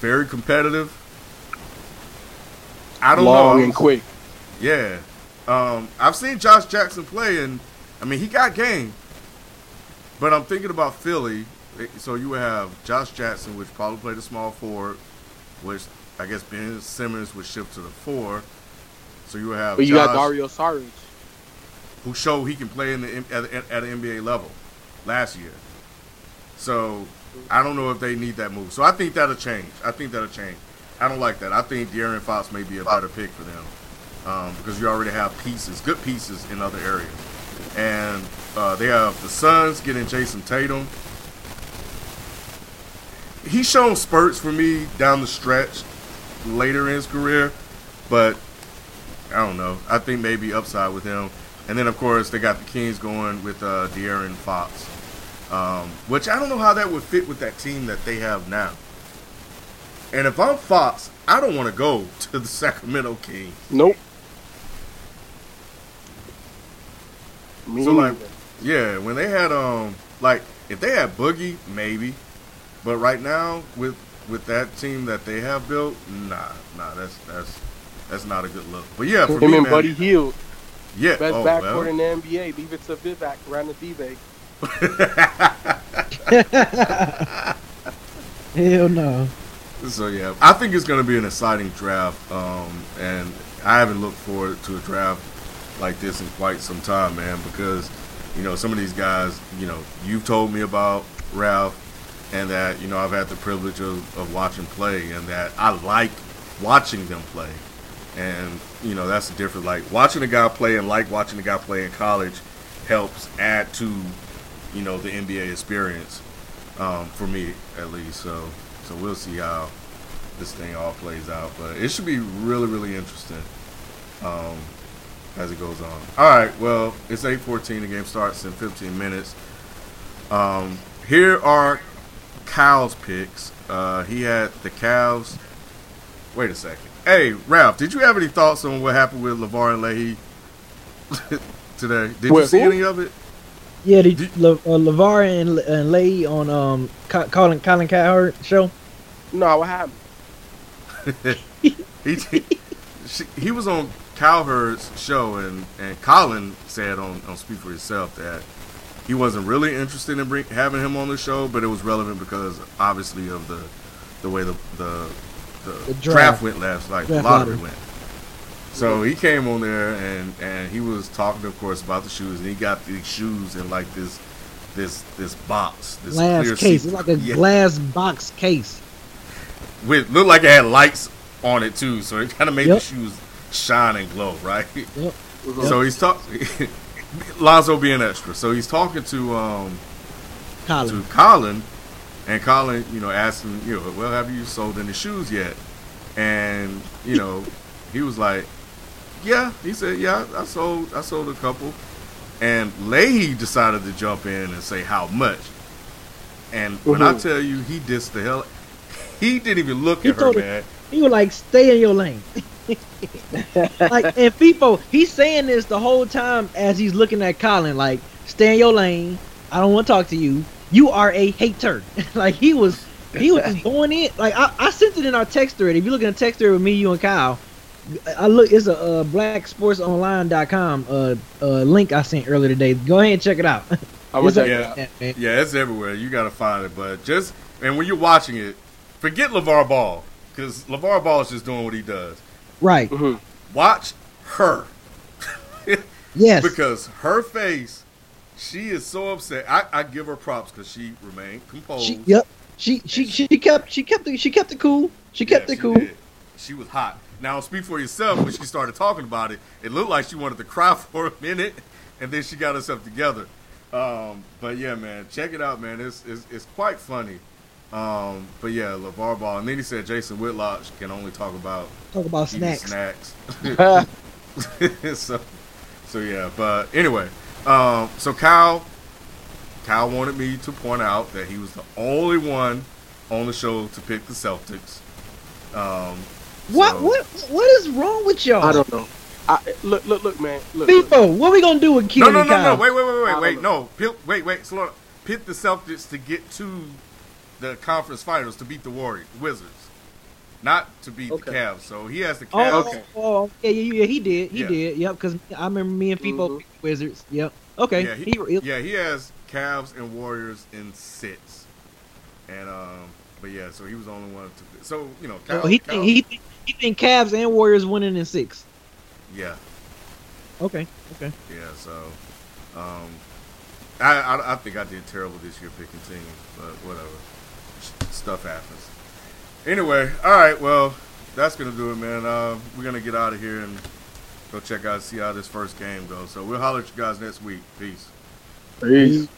very 0.00 0.26
competitive. 0.26 0.92
I 3.02 3.14
don't 3.14 3.24
Long 3.24 3.58
know. 3.58 3.64
and 3.64 3.74
quick. 3.74 4.02
Yeah. 4.60 4.98
Um, 5.48 5.88
I've 5.98 6.16
seen 6.16 6.38
Josh 6.38 6.66
Jackson 6.66 7.04
play, 7.04 7.42
and 7.42 7.60
I 8.00 8.04
mean, 8.04 8.18
he 8.18 8.26
got 8.26 8.54
game. 8.54 8.92
But 10.20 10.34
I'm 10.34 10.44
thinking 10.44 10.70
about 10.70 10.94
Philly. 10.96 11.46
So 11.96 12.14
you 12.14 12.28
would 12.30 12.40
have 12.40 12.70
Josh 12.84 13.10
Jackson, 13.12 13.56
which 13.56 13.72
probably 13.74 13.98
played 13.98 14.18
a 14.18 14.22
small 14.22 14.50
forward, 14.50 14.98
which 15.62 15.82
I 16.18 16.26
guess 16.26 16.42
Ben 16.42 16.78
Simmons 16.80 17.34
would 17.34 17.46
shift 17.46 17.74
to 17.74 17.80
the 17.80 17.88
four. 17.88 18.42
So 19.28 19.38
you 19.38 19.48
would 19.48 19.58
have 19.58 19.78
But 19.78 19.86
you 19.86 19.94
Josh, 19.94 20.06
got 20.08 20.16
Dario 20.16 20.46
Saric. 20.46 20.84
who 22.04 22.12
showed 22.12 22.44
he 22.44 22.54
can 22.54 22.68
play 22.68 22.92
in 22.92 23.00
the 23.00 23.16
at, 23.32 23.44
at, 23.52 23.70
at 23.70 23.82
an 23.84 24.02
NBA 24.02 24.22
level 24.22 24.50
last 25.06 25.38
year. 25.38 25.52
So 26.56 27.06
I 27.50 27.62
don't 27.62 27.76
know 27.76 27.90
if 27.90 28.00
they 28.00 28.16
need 28.16 28.36
that 28.36 28.52
move. 28.52 28.72
So 28.72 28.82
I 28.82 28.92
think 28.92 29.14
that'll 29.14 29.34
change. 29.34 29.68
I 29.84 29.92
think 29.92 30.12
that'll 30.12 30.28
change. 30.28 30.56
I 31.00 31.08
don't 31.08 31.20
like 31.20 31.38
that. 31.38 31.52
I 31.52 31.62
think 31.62 31.90
De'Aaron 31.90 32.20
Fox 32.20 32.52
may 32.52 32.62
be 32.62 32.78
a 32.78 32.84
better 32.84 33.08
pick 33.08 33.30
for 33.30 33.44
them 33.44 33.64
um, 34.26 34.54
because 34.56 34.80
you 34.80 34.88
already 34.88 35.10
have 35.10 35.36
pieces, 35.42 35.80
good 35.80 36.02
pieces 36.02 36.48
in 36.50 36.60
other 36.60 36.78
areas. 36.78 37.10
And 37.76 38.22
uh, 38.56 38.76
they 38.76 38.86
have 38.86 39.20
the 39.22 39.28
Suns 39.28 39.80
getting 39.80 40.04
Jayson 40.06 40.42
Tatum. 40.42 40.86
He's 43.48 43.68
shown 43.68 43.96
spurts 43.96 44.38
for 44.38 44.52
me 44.52 44.86
down 44.98 45.22
the 45.22 45.26
stretch 45.26 45.82
later 46.46 46.88
in 46.88 46.94
his 46.94 47.06
career, 47.06 47.52
but 48.10 48.38
I 49.30 49.46
don't 49.46 49.56
know. 49.56 49.78
I 49.88 49.98
think 49.98 50.20
maybe 50.20 50.52
upside 50.52 50.92
with 50.92 51.04
him. 51.04 51.30
And 51.68 51.78
then, 51.78 51.86
of 51.86 51.96
course, 51.98 52.30
they 52.30 52.38
got 52.38 52.58
the 52.58 52.64
Kings 52.64 52.98
going 52.98 53.42
with 53.44 53.62
uh, 53.62 53.88
De'Aaron 53.88 54.34
Fox, 54.34 54.88
um, 55.52 55.88
which 56.08 56.28
I 56.28 56.38
don't 56.38 56.48
know 56.48 56.58
how 56.58 56.74
that 56.74 56.90
would 56.90 57.02
fit 57.02 57.28
with 57.28 57.38
that 57.40 57.58
team 57.58 57.86
that 57.86 58.04
they 58.04 58.16
have 58.16 58.48
now. 58.48 58.72
And 60.12 60.26
if 60.26 60.40
I'm 60.40 60.56
Fox, 60.56 61.10
I 61.28 61.40
don't 61.40 61.54
want 61.54 61.70
to 61.70 61.76
go 61.76 62.06
to 62.20 62.38
the 62.38 62.48
Sacramento 62.48 63.16
Kings. 63.22 63.54
Nope. 63.70 63.96
Me 67.66 67.84
So, 67.84 67.92
like, 67.92 68.16
yeah, 68.62 68.98
when 68.98 69.14
they 69.14 69.28
had 69.28 69.52
um, 69.52 69.94
like 70.20 70.42
if 70.68 70.80
they 70.80 70.90
had 70.92 71.10
Boogie, 71.16 71.56
maybe, 71.74 72.14
but 72.84 72.96
right 72.96 73.20
now 73.20 73.62
with 73.76 73.96
with 74.28 74.46
that 74.46 74.76
team 74.76 75.04
that 75.06 75.24
they 75.24 75.40
have 75.40 75.68
built, 75.68 75.96
nah, 76.08 76.52
nah, 76.76 76.94
that's 76.94 77.16
that's 77.26 77.58
that's 78.08 78.24
not 78.24 78.44
a 78.44 78.48
good 78.48 78.66
look. 78.68 78.84
But 78.96 79.06
yeah, 79.06 79.26
for 79.26 79.38
him 79.38 79.50
me, 79.50 79.56
and 79.58 79.62
man, 79.64 79.72
Buddy 79.72 79.92
Hield, 79.92 80.34
yeah, 80.96 81.16
best 81.16 81.34
oh, 81.34 81.44
backcourt 81.44 81.62
well. 81.62 81.82
in 81.82 81.96
the 81.96 82.02
NBA. 82.02 82.56
Leave 82.56 82.72
it 82.72 82.82
to 82.84 82.96
Vivek, 82.96 83.36
Ranadivé. 83.48 84.16
Hell 88.54 88.88
no. 88.88 89.28
So 89.88 90.08
yeah, 90.08 90.34
I 90.42 90.52
think 90.52 90.74
it's 90.74 90.84
going 90.84 91.00
to 91.00 91.06
be 91.06 91.16
an 91.16 91.24
exciting 91.24 91.70
draft, 91.70 92.30
um, 92.30 92.68
and 92.98 93.32
I 93.64 93.78
haven't 93.78 94.00
looked 94.00 94.18
forward 94.18 94.62
to 94.64 94.76
a 94.76 94.80
draft 94.80 95.22
like 95.80 95.98
this 96.00 96.20
in 96.20 96.26
quite 96.30 96.60
some 96.60 96.80
time, 96.82 97.16
man. 97.16 97.38
Because 97.44 97.90
you 98.36 98.42
know 98.42 98.56
some 98.56 98.72
of 98.72 98.78
these 98.78 98.92
guys, 98.92 99.40
you 99.58 99.66
know, 99.66 99.78
you've 100.04 100.26
told 100.26 100.52
me 100.52 100.60
about 100.60 101.04
Ralph, 101.32 101.74
and 102.34 102.50
that 102.50 102.80
you 102.82 102.88
know 102.88 102.98
I've 102.98 103.12
had 103.12 103.28
the 103.28 103.36
privilege 103.36 103.80
of, 103.80 104.18
of 104.18 104.34
watching 104.34 104.66
play, 104.66 105.12
and 105.12 105.26
that 105.28 105.52
I 105.56 105.70
like 105.82 106.10
watching 106.62 107.06
them 107.06 107.22
play, 107.32 107.50
and 108.16 108.60
you 108.82 108.94
know 108.94 109.06
that's 109.06 109.28
the 109.28 109.36
difference. 109.36 109.66
Like 109.66 109.90
watching 109.90 110.22
a 110.22 110.26
guy 110.26 110.48
play 110.48 110.76
and 110.76 110.88
like 110.88 111.10
watching 111.10 111.38
a 111.38 111.42
guy 111.42 111.58
play 111.58 111.84
in 111.84 111.90
college 111.92 112.40
helps 112.88 113.28
add 113.38 113.72
to 113.74 113.92
you 114.74 114.82
know 114.82 114.98
the 114.98 115.10
NBA 115.10 115.50
experience 115.50 116.22
um, 116.78 117.06
for 117.06 117.26
me 117.26 117.52
at 117.78 117.90
least. 117.90 118.20
So 118.20 118.48
so 118.84 118.94
we'll 118.96 119.14
see 119.14 119.36
how 119.36 119.68
this 120.38 120.52
thing 120.52 120.74
all 120.74 120.92
plays 120.94 121.28
out, 121.28 121.50
but 121.58 121.76
it 121.76 121.90
should 121.90 122.06
be 122.06 122.18
really 122.18 122.66
really 122.66 122.96
interesting 122.96 123.42
um, 124.22 124.56
as 125.36 125.50
it 125.52 125.58
goes 125.58 125.80
on. 125.80 126.00
All 126.18 126.28
right, 126.28 126.58
well 126.60 126.94
it's 127.08 127.24
8:14. 127.24 127.82
The 127.82 127.86
game 127.86 128.04
starts 128.04 128.44
in 128.44 128.52
15 128.52 128.96
minutes. 128.98 129.34
Um, 130.30 130.78
here 131.06 131.40
are 131.42 131.80
Kyle's 132.46 132.94
picks. 132.96 133.52
Uh, 133.68 134.04
he 134.04 134.22
had 134.22 134.52
the 134.62 134.70
Cavs. 134.70 135.38
Wait 136.36 136.50
a 136.50 136.54
second. 136.54 136.89
Hey, 137.10 137.32
Ralph, 137.32 137.76
did 137.76 137.92
you 137.92 137.98
have 137.98 138.16
any 138.16 138.28
thoughts 138.28 138.64
on 138.64 138.82
what 138.82 138.94
happened 138.94 139.24
with 139.24 139.36
LaVar 139.36 139.74
and 139.74 139.82
Leahy 139.82 140.16
today? 141.76 142.14
Did 142.20 142.30
you 142.30 142.46
see 142.46 142.60
who? 142.60 142.70
any 142.70 142.84
of 142.84 143.00
it? 143.00 143.10
Yeah, 143.84 144.02
the 144.02 144.14
Did- 144.14 144.36
Le, 144.36 144.52
uh, 144.52 144.58
LaVar 144.58 145.40
and, 145.40 145.58
and 145.58 145.90
Lay 145.90 146.24
on 146.24 146.48
um 146.48 146.88
Colin 147.08 147.58
Colin 147.58 147.88
Cowherd 147.88 148.36
show. 148.44 148.70
No, 149.32 149.58
what 149.58 149.68
happened? 149.68 149.96
he 151.62 151.76
he, 152.04 152.46
she, 153.08 153.24
he 153.36 153.50
was 153.50 153.66
on 153.66 153.90
Cowherd's 154.14 154.96
show, 154.96 155.34
and, 155.34 155.66
and 155.80 156.00
Colin 156.02 156.54
said 156.68 157.00
on, 157.00 157.22
on 157.26 157.36
Speak 157.36 157.58
for 157.58 157.72
Yourself 157.72 158.14
that 158.14 158.40
he 159.08 159.14
wasn't 159.14 159.48
really 159.48 159.74
interested 159.74 160.16
in 160.16 160.28
bring, 160.28 160.44
having 160.44 160.80
him 160.80 160.96
on 160.96 161.08
the 161.08 161.16
show, 161.16 161.48
but 161.48 161.64
it 161.64 161.66
was 161.66 161.82
relevant 161.82 162.20
because 162.20 162.60
obviously 162.78 163.28
of 163.30 163.48
the 163.48 163.64
the 164.22 164.30
way 164.30 164.44
the 164.44 164.54
the, 164.76 165.10
the, 165.64 165.70
The 165.72 165.94
draft. 165.94 166.02
draft. 166.02 166.42
went 166.42 166.60
last 166.60 166.90
night, 166.90 167.02
the 167.06 167.14
Draft 167.14 167.24
lottery 167.24 167.56
lottery. 167.56 167.62
went. 167.62 167.74
So 168.72 169.02
he 169.02 169.14
came 169.14 169.48
on 169.48 169.60
there 169.60 169.94
and, 169.94 170.32
and 170.40 170.70
he 170.70 170.80
was 170.80 171.08
talking, 171.08 171.44
of 171.44 171.58
course, 171.58 171.82
about 171.82 172.04
the 172.04 172.08
shoes, 172.10 172.38
and 172.40 172.48
he 172.48 172.54
got 172.54 172.84
these 172.86 173.06
shoes 173.06 173.56
in 173.56 173.68
like 173.70 173.92
this 173.94 174.18
this 174.76 175.02
this 175.18 175.34
box, 175.34 175.96
this 176.04 176.14
Glass 176.14 176.44
clear 176.44 176.56
case. 176.56 176.84
like 176.86 177.08
a 177.08 177.16
Yeah. 177.16 177.34
glass 177.34 177.78
box 177.78 178.32
case. 178.36 178.80
with 179.86 180.08
looked 180.10 180.28
like 180.28 180.44
it 180.44 180.50
had 180.50 180.64
lights 180.66 181.08
on 181.42 181.62
it 181.64 181.74
too, 181.74 182.02
so 182.02 182.18
it 182.18 182.30
kind 182.38 182.48
of 182.48 182.54
made 182.54 182.68
Yep. 182.68 182.78
the 182.78 182.84
shoes 182.84 183.12
shine 183.50 183.96
and 183.96 184.10
glow, 184.12 184.34
right? 184.42 184.66
Yep. 184.96 185.14
So 185.64 185.80
he's 185.80 185.98
talking, 185.98 186.46
Lonzo 187.40 187.78
being 187.78 188.02
extra. 188.02 188.34
So 188.34 188.52
he's 188.52 188.66
talking 188.66 189.02
to 189.04 189.34
um 189.36 189.78
Colin. 190.66 191.02
to 191.02 191.08
Colin, 191.08 191.62
and 192.30 192.40
Colin, 192.42 192.84
you 192.92 193.00
know, 193.00 193.10
asked 193.10 193.42
him, 193.44 193.60
you 193.66 193.80
know, 193.80 193.90
well, 193.98 194.10
have 194.12 194.30
you 194.30 194.44
sold 194.44 194.78
any 194.78 194.92
shoes 194.92 195.32
yet? 195.32 195.54
And 196.16 196.80
you 197.04 197.16
know, 197.16 197.44
he 197.92 198.02
was 198.02 198.18
like, 198.18 198.44
yeah. 199.24 199.52
He 199.62 199.72
said, 199.72 199.98
yeah, 199.98 200.26
I 200.36 200.44
sold, 200.44 200.94
I 200.94 201.00
sold 201.00 201.28
a 201.28 201.34
couple. 201.34 201.72
And 202.40 202.72
Leahy 202.88 203.34
decided 203.34 203.82
to 203.84 203.92
jump 203.92 204.26
in 204.26 204.52
and 204.52 204.62
say 204.62 204.82
how 204.82 205.08
much. 205.08 205.40
And 206.52 206.78
when 206.84 207.02
I 207.02 207.16
tell 207.18 207.40
you, 207.40 207.60
he 207.62 207.78
dissed 207.80 208.12
the 208.12 208.22
hell. 208.22 208.46
He 209.20 209.38
didn't 209.38 209.58
even 209.58 209.82
look 209.84 210.02
He 210.02 210.08
at 210.10 210.14
her, 210.14 210.20
told 210.20 210.34
her- 210.36 210.40
man. 210.40 210.64
He 210.90 211.02
was 211.02 211.12
like, 211.12 211.30
"Stay 211.30 211.74
in 211.74 211.80
your 211.80 211.94
lane." 211.94 212.20
like, 213.80 214.16
and 214.18 214.36
people, 214.38 214.78
he's 214.90 215.12
saying 215.12 215.46
this 215.46 215.66
the 215.66 215.78
whole 215.78 216.06
time 216.06 216.48
as 216.56 216.78
he's 216.78 216.94
looking 216.94 217.22
at 217.22 217.38
Colin, 217.38 217.76
like, 217.76 218.00
"Stay 218.26 218.54
in 218.54 218.58
your 218.58 218.72
lane. 218.72 219.18
I 219.52 219.60
don't 219.60 219.72
want 219.72 219.86
to 219.86 219.92
talk 219.92 220.08
to 220.08 220.16
you. 220.16 220.44
You 220.70 220.90
are 220.90 221.10
a 221.12 221.30
hater." 221.32 221.82
like 222.14 222.34
he 222.34 222.54
was, 222.54 222.84
he 223.16 223.30
was 223.32 223.42
just 223.44 223.62
going 223.64 223.92
in. 223.92 224.10
Like 224.16 224.34
I, 224.36 224.52
I 224.58 224.70
sent 224.70 224.96
it 224.98 225.04
in 225.06 225.14
our 225.14 225.24
text 225.24 225.56
thread. 225.56 225.76
If 225.76 225.84
you 225.84 225.90
look 225.90 226.02
in 226.02 226.12
the 226.12 226.18
text 226.18 226.38
thread 226.38 226.52
with 226.52 226.62
me, 226.62 226.72
you 226.72 226.92
and 226.92 227.00
Kyle, 227.00 227.38
I 228.16 228.26
look. 228.28 228.52
It's 228.52 228.66
a 228.66 228.78
uh, 228.78 229.04
blacksportsonline.com 229.04 230.86
uh, 230.88 231.14
uh 231.42 231.46
link 231.62 231.92
I 231.92 232.02
sent 232.02 232.28
earlier 232.28 232.48
today. 232.50 232.74
Go 232.74 233.00
ahead 233.00 233.14
and 233.14 233.22
check 233.22 233.38
it 233.38 233.46
out. 233.46 233.64
I'm 234.14 234.24
check 234.32 234.36
a- 234.36 234.44
it 234.44 234.48
Yeah. 234.48 234.70
out. 234.70 234.76
Yeah, 234.78 234.86
man. 235.00 235.14
Yeah, 235.18 235.40
it's 235.40 235.54
everywhere. 235.54 235.94
You 235.94 236.10
got 236.10 236.24
to 236.24 236.30
find 236.30 236.64
it. 236.64 236.76
But 236.76 237.04
just, 237.04 237.32
and 237.62 237.76
when 237.76 237.86
you're 237.86 237.96
watching 237.96 238.36
it, 238.36 238.56
forget 238.98 239.30
LaVar 239.30 239.68
Ball. 239.68 240.04
Because 240.34 240.64
LaVar 240.64 241.02
Ball 241.04 241.20
is 241.22 241.30
just 241.30 241.44
doing 241.44 241.64
what 241.64 241.74
he 241.74 241.82
does. 241.82 242.20
Right. 242.60 242.88
Mhm. 242.90 243.18
Watch 243.54 243.92
her. 244.36 244.64
Yes. 246.16 246.42
because 246.42 246.88
her 246.88 247.22
face, 247.22 247.84
she 248.40 248.70
is 248.70 248.86
so 248.86 249.12
upset. 249.12 249.44
I, 249.48 249.66
I 249.72 249.82
give 249.82 250.06
her 250.06 250.16
props 250.16 250.50
because 250.50 250.70
she 250.70 250.94
remained 251.02 251.46
composed. 251.48 251.84
She, 251.86 252.00
yep. 252.06 252.26
She 252.56 252.80
she 252.86 253.06
she 253.06 253.26
kept 253.28 253.70
she 253.70 253.82
kept 253.82 254.06
it 254.06 254.18
she 254.18 254.30
kept 254.30 254.52
it 254.52 254.60
cool. 254.60 254.90
She 255.12 255.24
kept 255.26 255.48
Yeah, 255.48 255.54
it 255.54 255.60
cool. 255.60 255.74
did. 255.74 255.96
She 256.36 256.54
was 256.54 256.68
hot. 256.68 256.98
Now, 257.20 257.40
speak 257.40 257.64
for 257.64 257.78
yourself. 257.78 258.18
When 258.22 258.32
she 258.32 258.44
started 258.44 258.74
talking 258.74 259.04
about 259.04 259.30
it, 259.30 259.40
it 259.62 259.72
looked 259.72 259.90
like 259.90 260.06
she 260.08 260.16
wanted 260.16 260.38
to 260.38 260.44
cry 260.44 260.74
for 260.92 261.06
a 261.06 261.12
minute, 261.20 261.54
and 262.00 262.10
then 262.10 262.22
she 262.22 262.36
got 262.36 262.54
herself 262.54 262.82
together. 262.84 263.26
Um, 263.72 264.24
but 264.40 264.56
yeah, 264.58 264.74
man, 264.74 265.06
check 265.10 265.32
it 265.32 265.40
out, 265.42 265.60
man. 265.60 265.80
It's 265.80 266.04
it's, 266.06 266.26
it's 266.30 266.46
quite 266.56 266.78
funny. 266.78 267.18
Um, 267.72 268.26
but 268.40 268.48
yeah, 268.48 268.70
LaVar 268.72 269.20
Ball, 269.20 269.38
and 269.38 269.48
then 269.48 269.56
he 269.56 269.62
said 269.62 269.86
Jason 269.86 270.18
Whitlock 270.18 270.62
can 270.78 270.90
only 270.90 271.12
talk 271.12 271.34
about 271.34 271.68
Talk 271.92 272.06
about 272.06 272.28
snacks. 272.28 272.62
snacks. 272.62 273.14
so, 274.98 275.20
so 275.86 275.98
yeah. 276.00 276.30
But 276.36 276.74
anyway, 276.74 277.08
um, 277.46 277.88
so 277.98 278.12
Kyle, 278.12 278.64
Kyle 279.66 279.88
wanted 279.90 280.16
me 280.16 280.36
to 280.38 280.52
point 280.52 280.82
out 280.82 281.12
that 281.12 281.26
he 281.28 281.38
was 281.38 281.52
the 281.52 281.62
only 281.76 282.18
one 282.18 282.64
on 283.10 283.26
the 283.26 283.32
show 283.32 283.66
to 283.68 283.80
pick 283.82 284.06
the 284.06 284.12
Celtics. 284.14 284.80
Um, 285.54 285.98
What 286.52 286.72
So- 286.72 286.82
what 286.82 287.06
what 287.30 287.50
is 287.60 287.68
wrong 287.70 288.04
with 288.06 288.24
y'all? 288.26 288.44
I 288.44 288.52
don't 288.52 288.72
know. 288.72 288.86
I, 289.28 289.38
look, 289.62 289.84
look, 289.86 290.02
look, 290.02 290.20
man. 290.20 290.40
Look, 290.54 290.68
look. 290.68 290.88
FIFO, 290.88 291.16
what 291.16 291.30
we 291.30 291.40
gonna 291.40 291.60
do 291.60 291.72
with 291.72 291.94
No, 291.96 292.10
no, 292.10 292.22
no, 292.24 292.28
Kyle? 292.28 292.56
no. 292.56 292.60
Wait, 292.60 292.74
wait, 292.74 292.84
wait, 292.84 293.04
wait, 293.04 293.20
wait. 293.20 293.42
No, 293.42 293.68
Pit, 293.76 293.96
wait, 294.06 294.24
wait. 294.24 294.44
Slow 294.46 294.66
down. 294.66 294.74
Pit 295.04 295.26
the 295.26 295.32
Celtics 295.32 295.88
to 295.90 295.98
get 295.98 296.28
to 296.32 296.64
the 297.38 297.54
conference 297.56 298.02
finals 298.02 298.34
to 298.36 298.44
beat 298.44 298.64
the 298.64 298.70
Warriors, 298.70 299.06
Wizards, 299.20 299.59
not 300.42 300.80
to 300.82 300.90
beat 300.90 301.10
Okay. 301.10 301.32
the 301.32 301.36
Cavs. 301.36 301.60
So 301.60 301.86
he 301.86 302.00
has 302.00 302.18
the 302.18 302.26
Oh, 302.32 302.38
Cavs. 302.38 302.66
Okay. 302.66 302.84
oh, 302.94 303.30
yeah, 303.42 303.50
yeah, 303.50 303.72
yeah, 303.80 303.86
he 303.86 304.00
did, 304.00 304.30
he 304.32 304.40
Yeah. 304.40 304.46
did. 304.46 304.78
Yep, 304.78 304.92
because 304.94 305.16
I 305.36 305.44
remember 305.44 305.72
me 305.72 305.92
and 305.92 306.00
FIFO 306.00 306.28
Mhm. 306.28 306.44
Wizards. 306.62 307.04
Yep. 307.10 307.34
Okay. 307.58 307.82
Yeah, 307.82 307.94
he, 307.94 308.04
he, 308.04 308.24
he- 308.28 308.40
yeah, 308.40 308.58
he 308.58 308.72
has 308.72 309.12
Cavs 309.28 309.74
and 309.76 309.92
Warriors 309.92 310.46
in 310.52 310.72
six, 310.74 311.48
and 312.28 312.48
um, 312.48 312.96
but 313.20 313.30
yeah, 313.30 313.50
so 313.50 313.66
he 313.66 313.74
was 313.74 313.86
the 313.86 313.92
only 313.92 314.10
one 314.14 314.32
to. 314.36 314.44
So 314.64 314.96
you 315.00 315.08
know, 315.08 315.18
Cal, 315.20 315.42
oh, 315.42 315.46
he 315.46 315.58
Cal- 315.58 315.82
think 315.82 315.84
he 315.84 316.02
think 316.02 316.22
he 316.46 316.54
think 316.60 316.78
Cavs 316.78 317.12
and 317.12 317.32
Warriors 317.32 317.66
winning 317.66 317.96
in 317.96 318.04
six. 318.04 318.46
yeah, 319.14 319.36
Okay. 320.40 320.68
Okay. 320.92 321.14
yeah. 321.28 321.54
So, 321.54 321.98
um, 322.54 323.02
I, 323.80 324.00
I 324.00 324.32
I 324.32 324.36
think 324.36 324.56
I 324.56 324.64
did 324.64 324.86
terrible 324.86 325.18
this 325.18 325.40
year 325.40 325.50
picking 325.50 325.80
teams, 325.80 326.26
but 326.36 326.62
whatever, 326.64 327.02
stuff 327.90 328.24
happens. 328.24 328.69
Anyway, 329.46 329.90
all 330.04 330.10
right, 330.10 330.38
well, 330.40 330.74
that's 331.16 331.34
gonna 331.34 331.50
do 331.52 331.72
it, 331.72 331.76
man. 331.76 332.04
Um, 332.04 332.40
we're 332.56 332.64
gonna 332.64 332.80
get 332.80 332.94
out 332.94 333.12
of 333.12 333.20
here 333.20 333.40
and 333.40 333.58
go 334.32 334.40
check 334.40 334.64
out 334.64 334.82
see 334.82 334.98
how 334.98 335.12
this 335.12 335.26
first 335.26 335.58
game 335.58 335.86
goes. 335.86 336.10
So 336.10 336.22
we'll 336.22 336.38
holler 336.38 336.60
at 336.60 336.66
you 336.66 336.82
guys 336.82 337.00
next 337.00 337.22
week. 337.22 337.40
Peace. 337.58 337.88
Peace. 338.60 339.08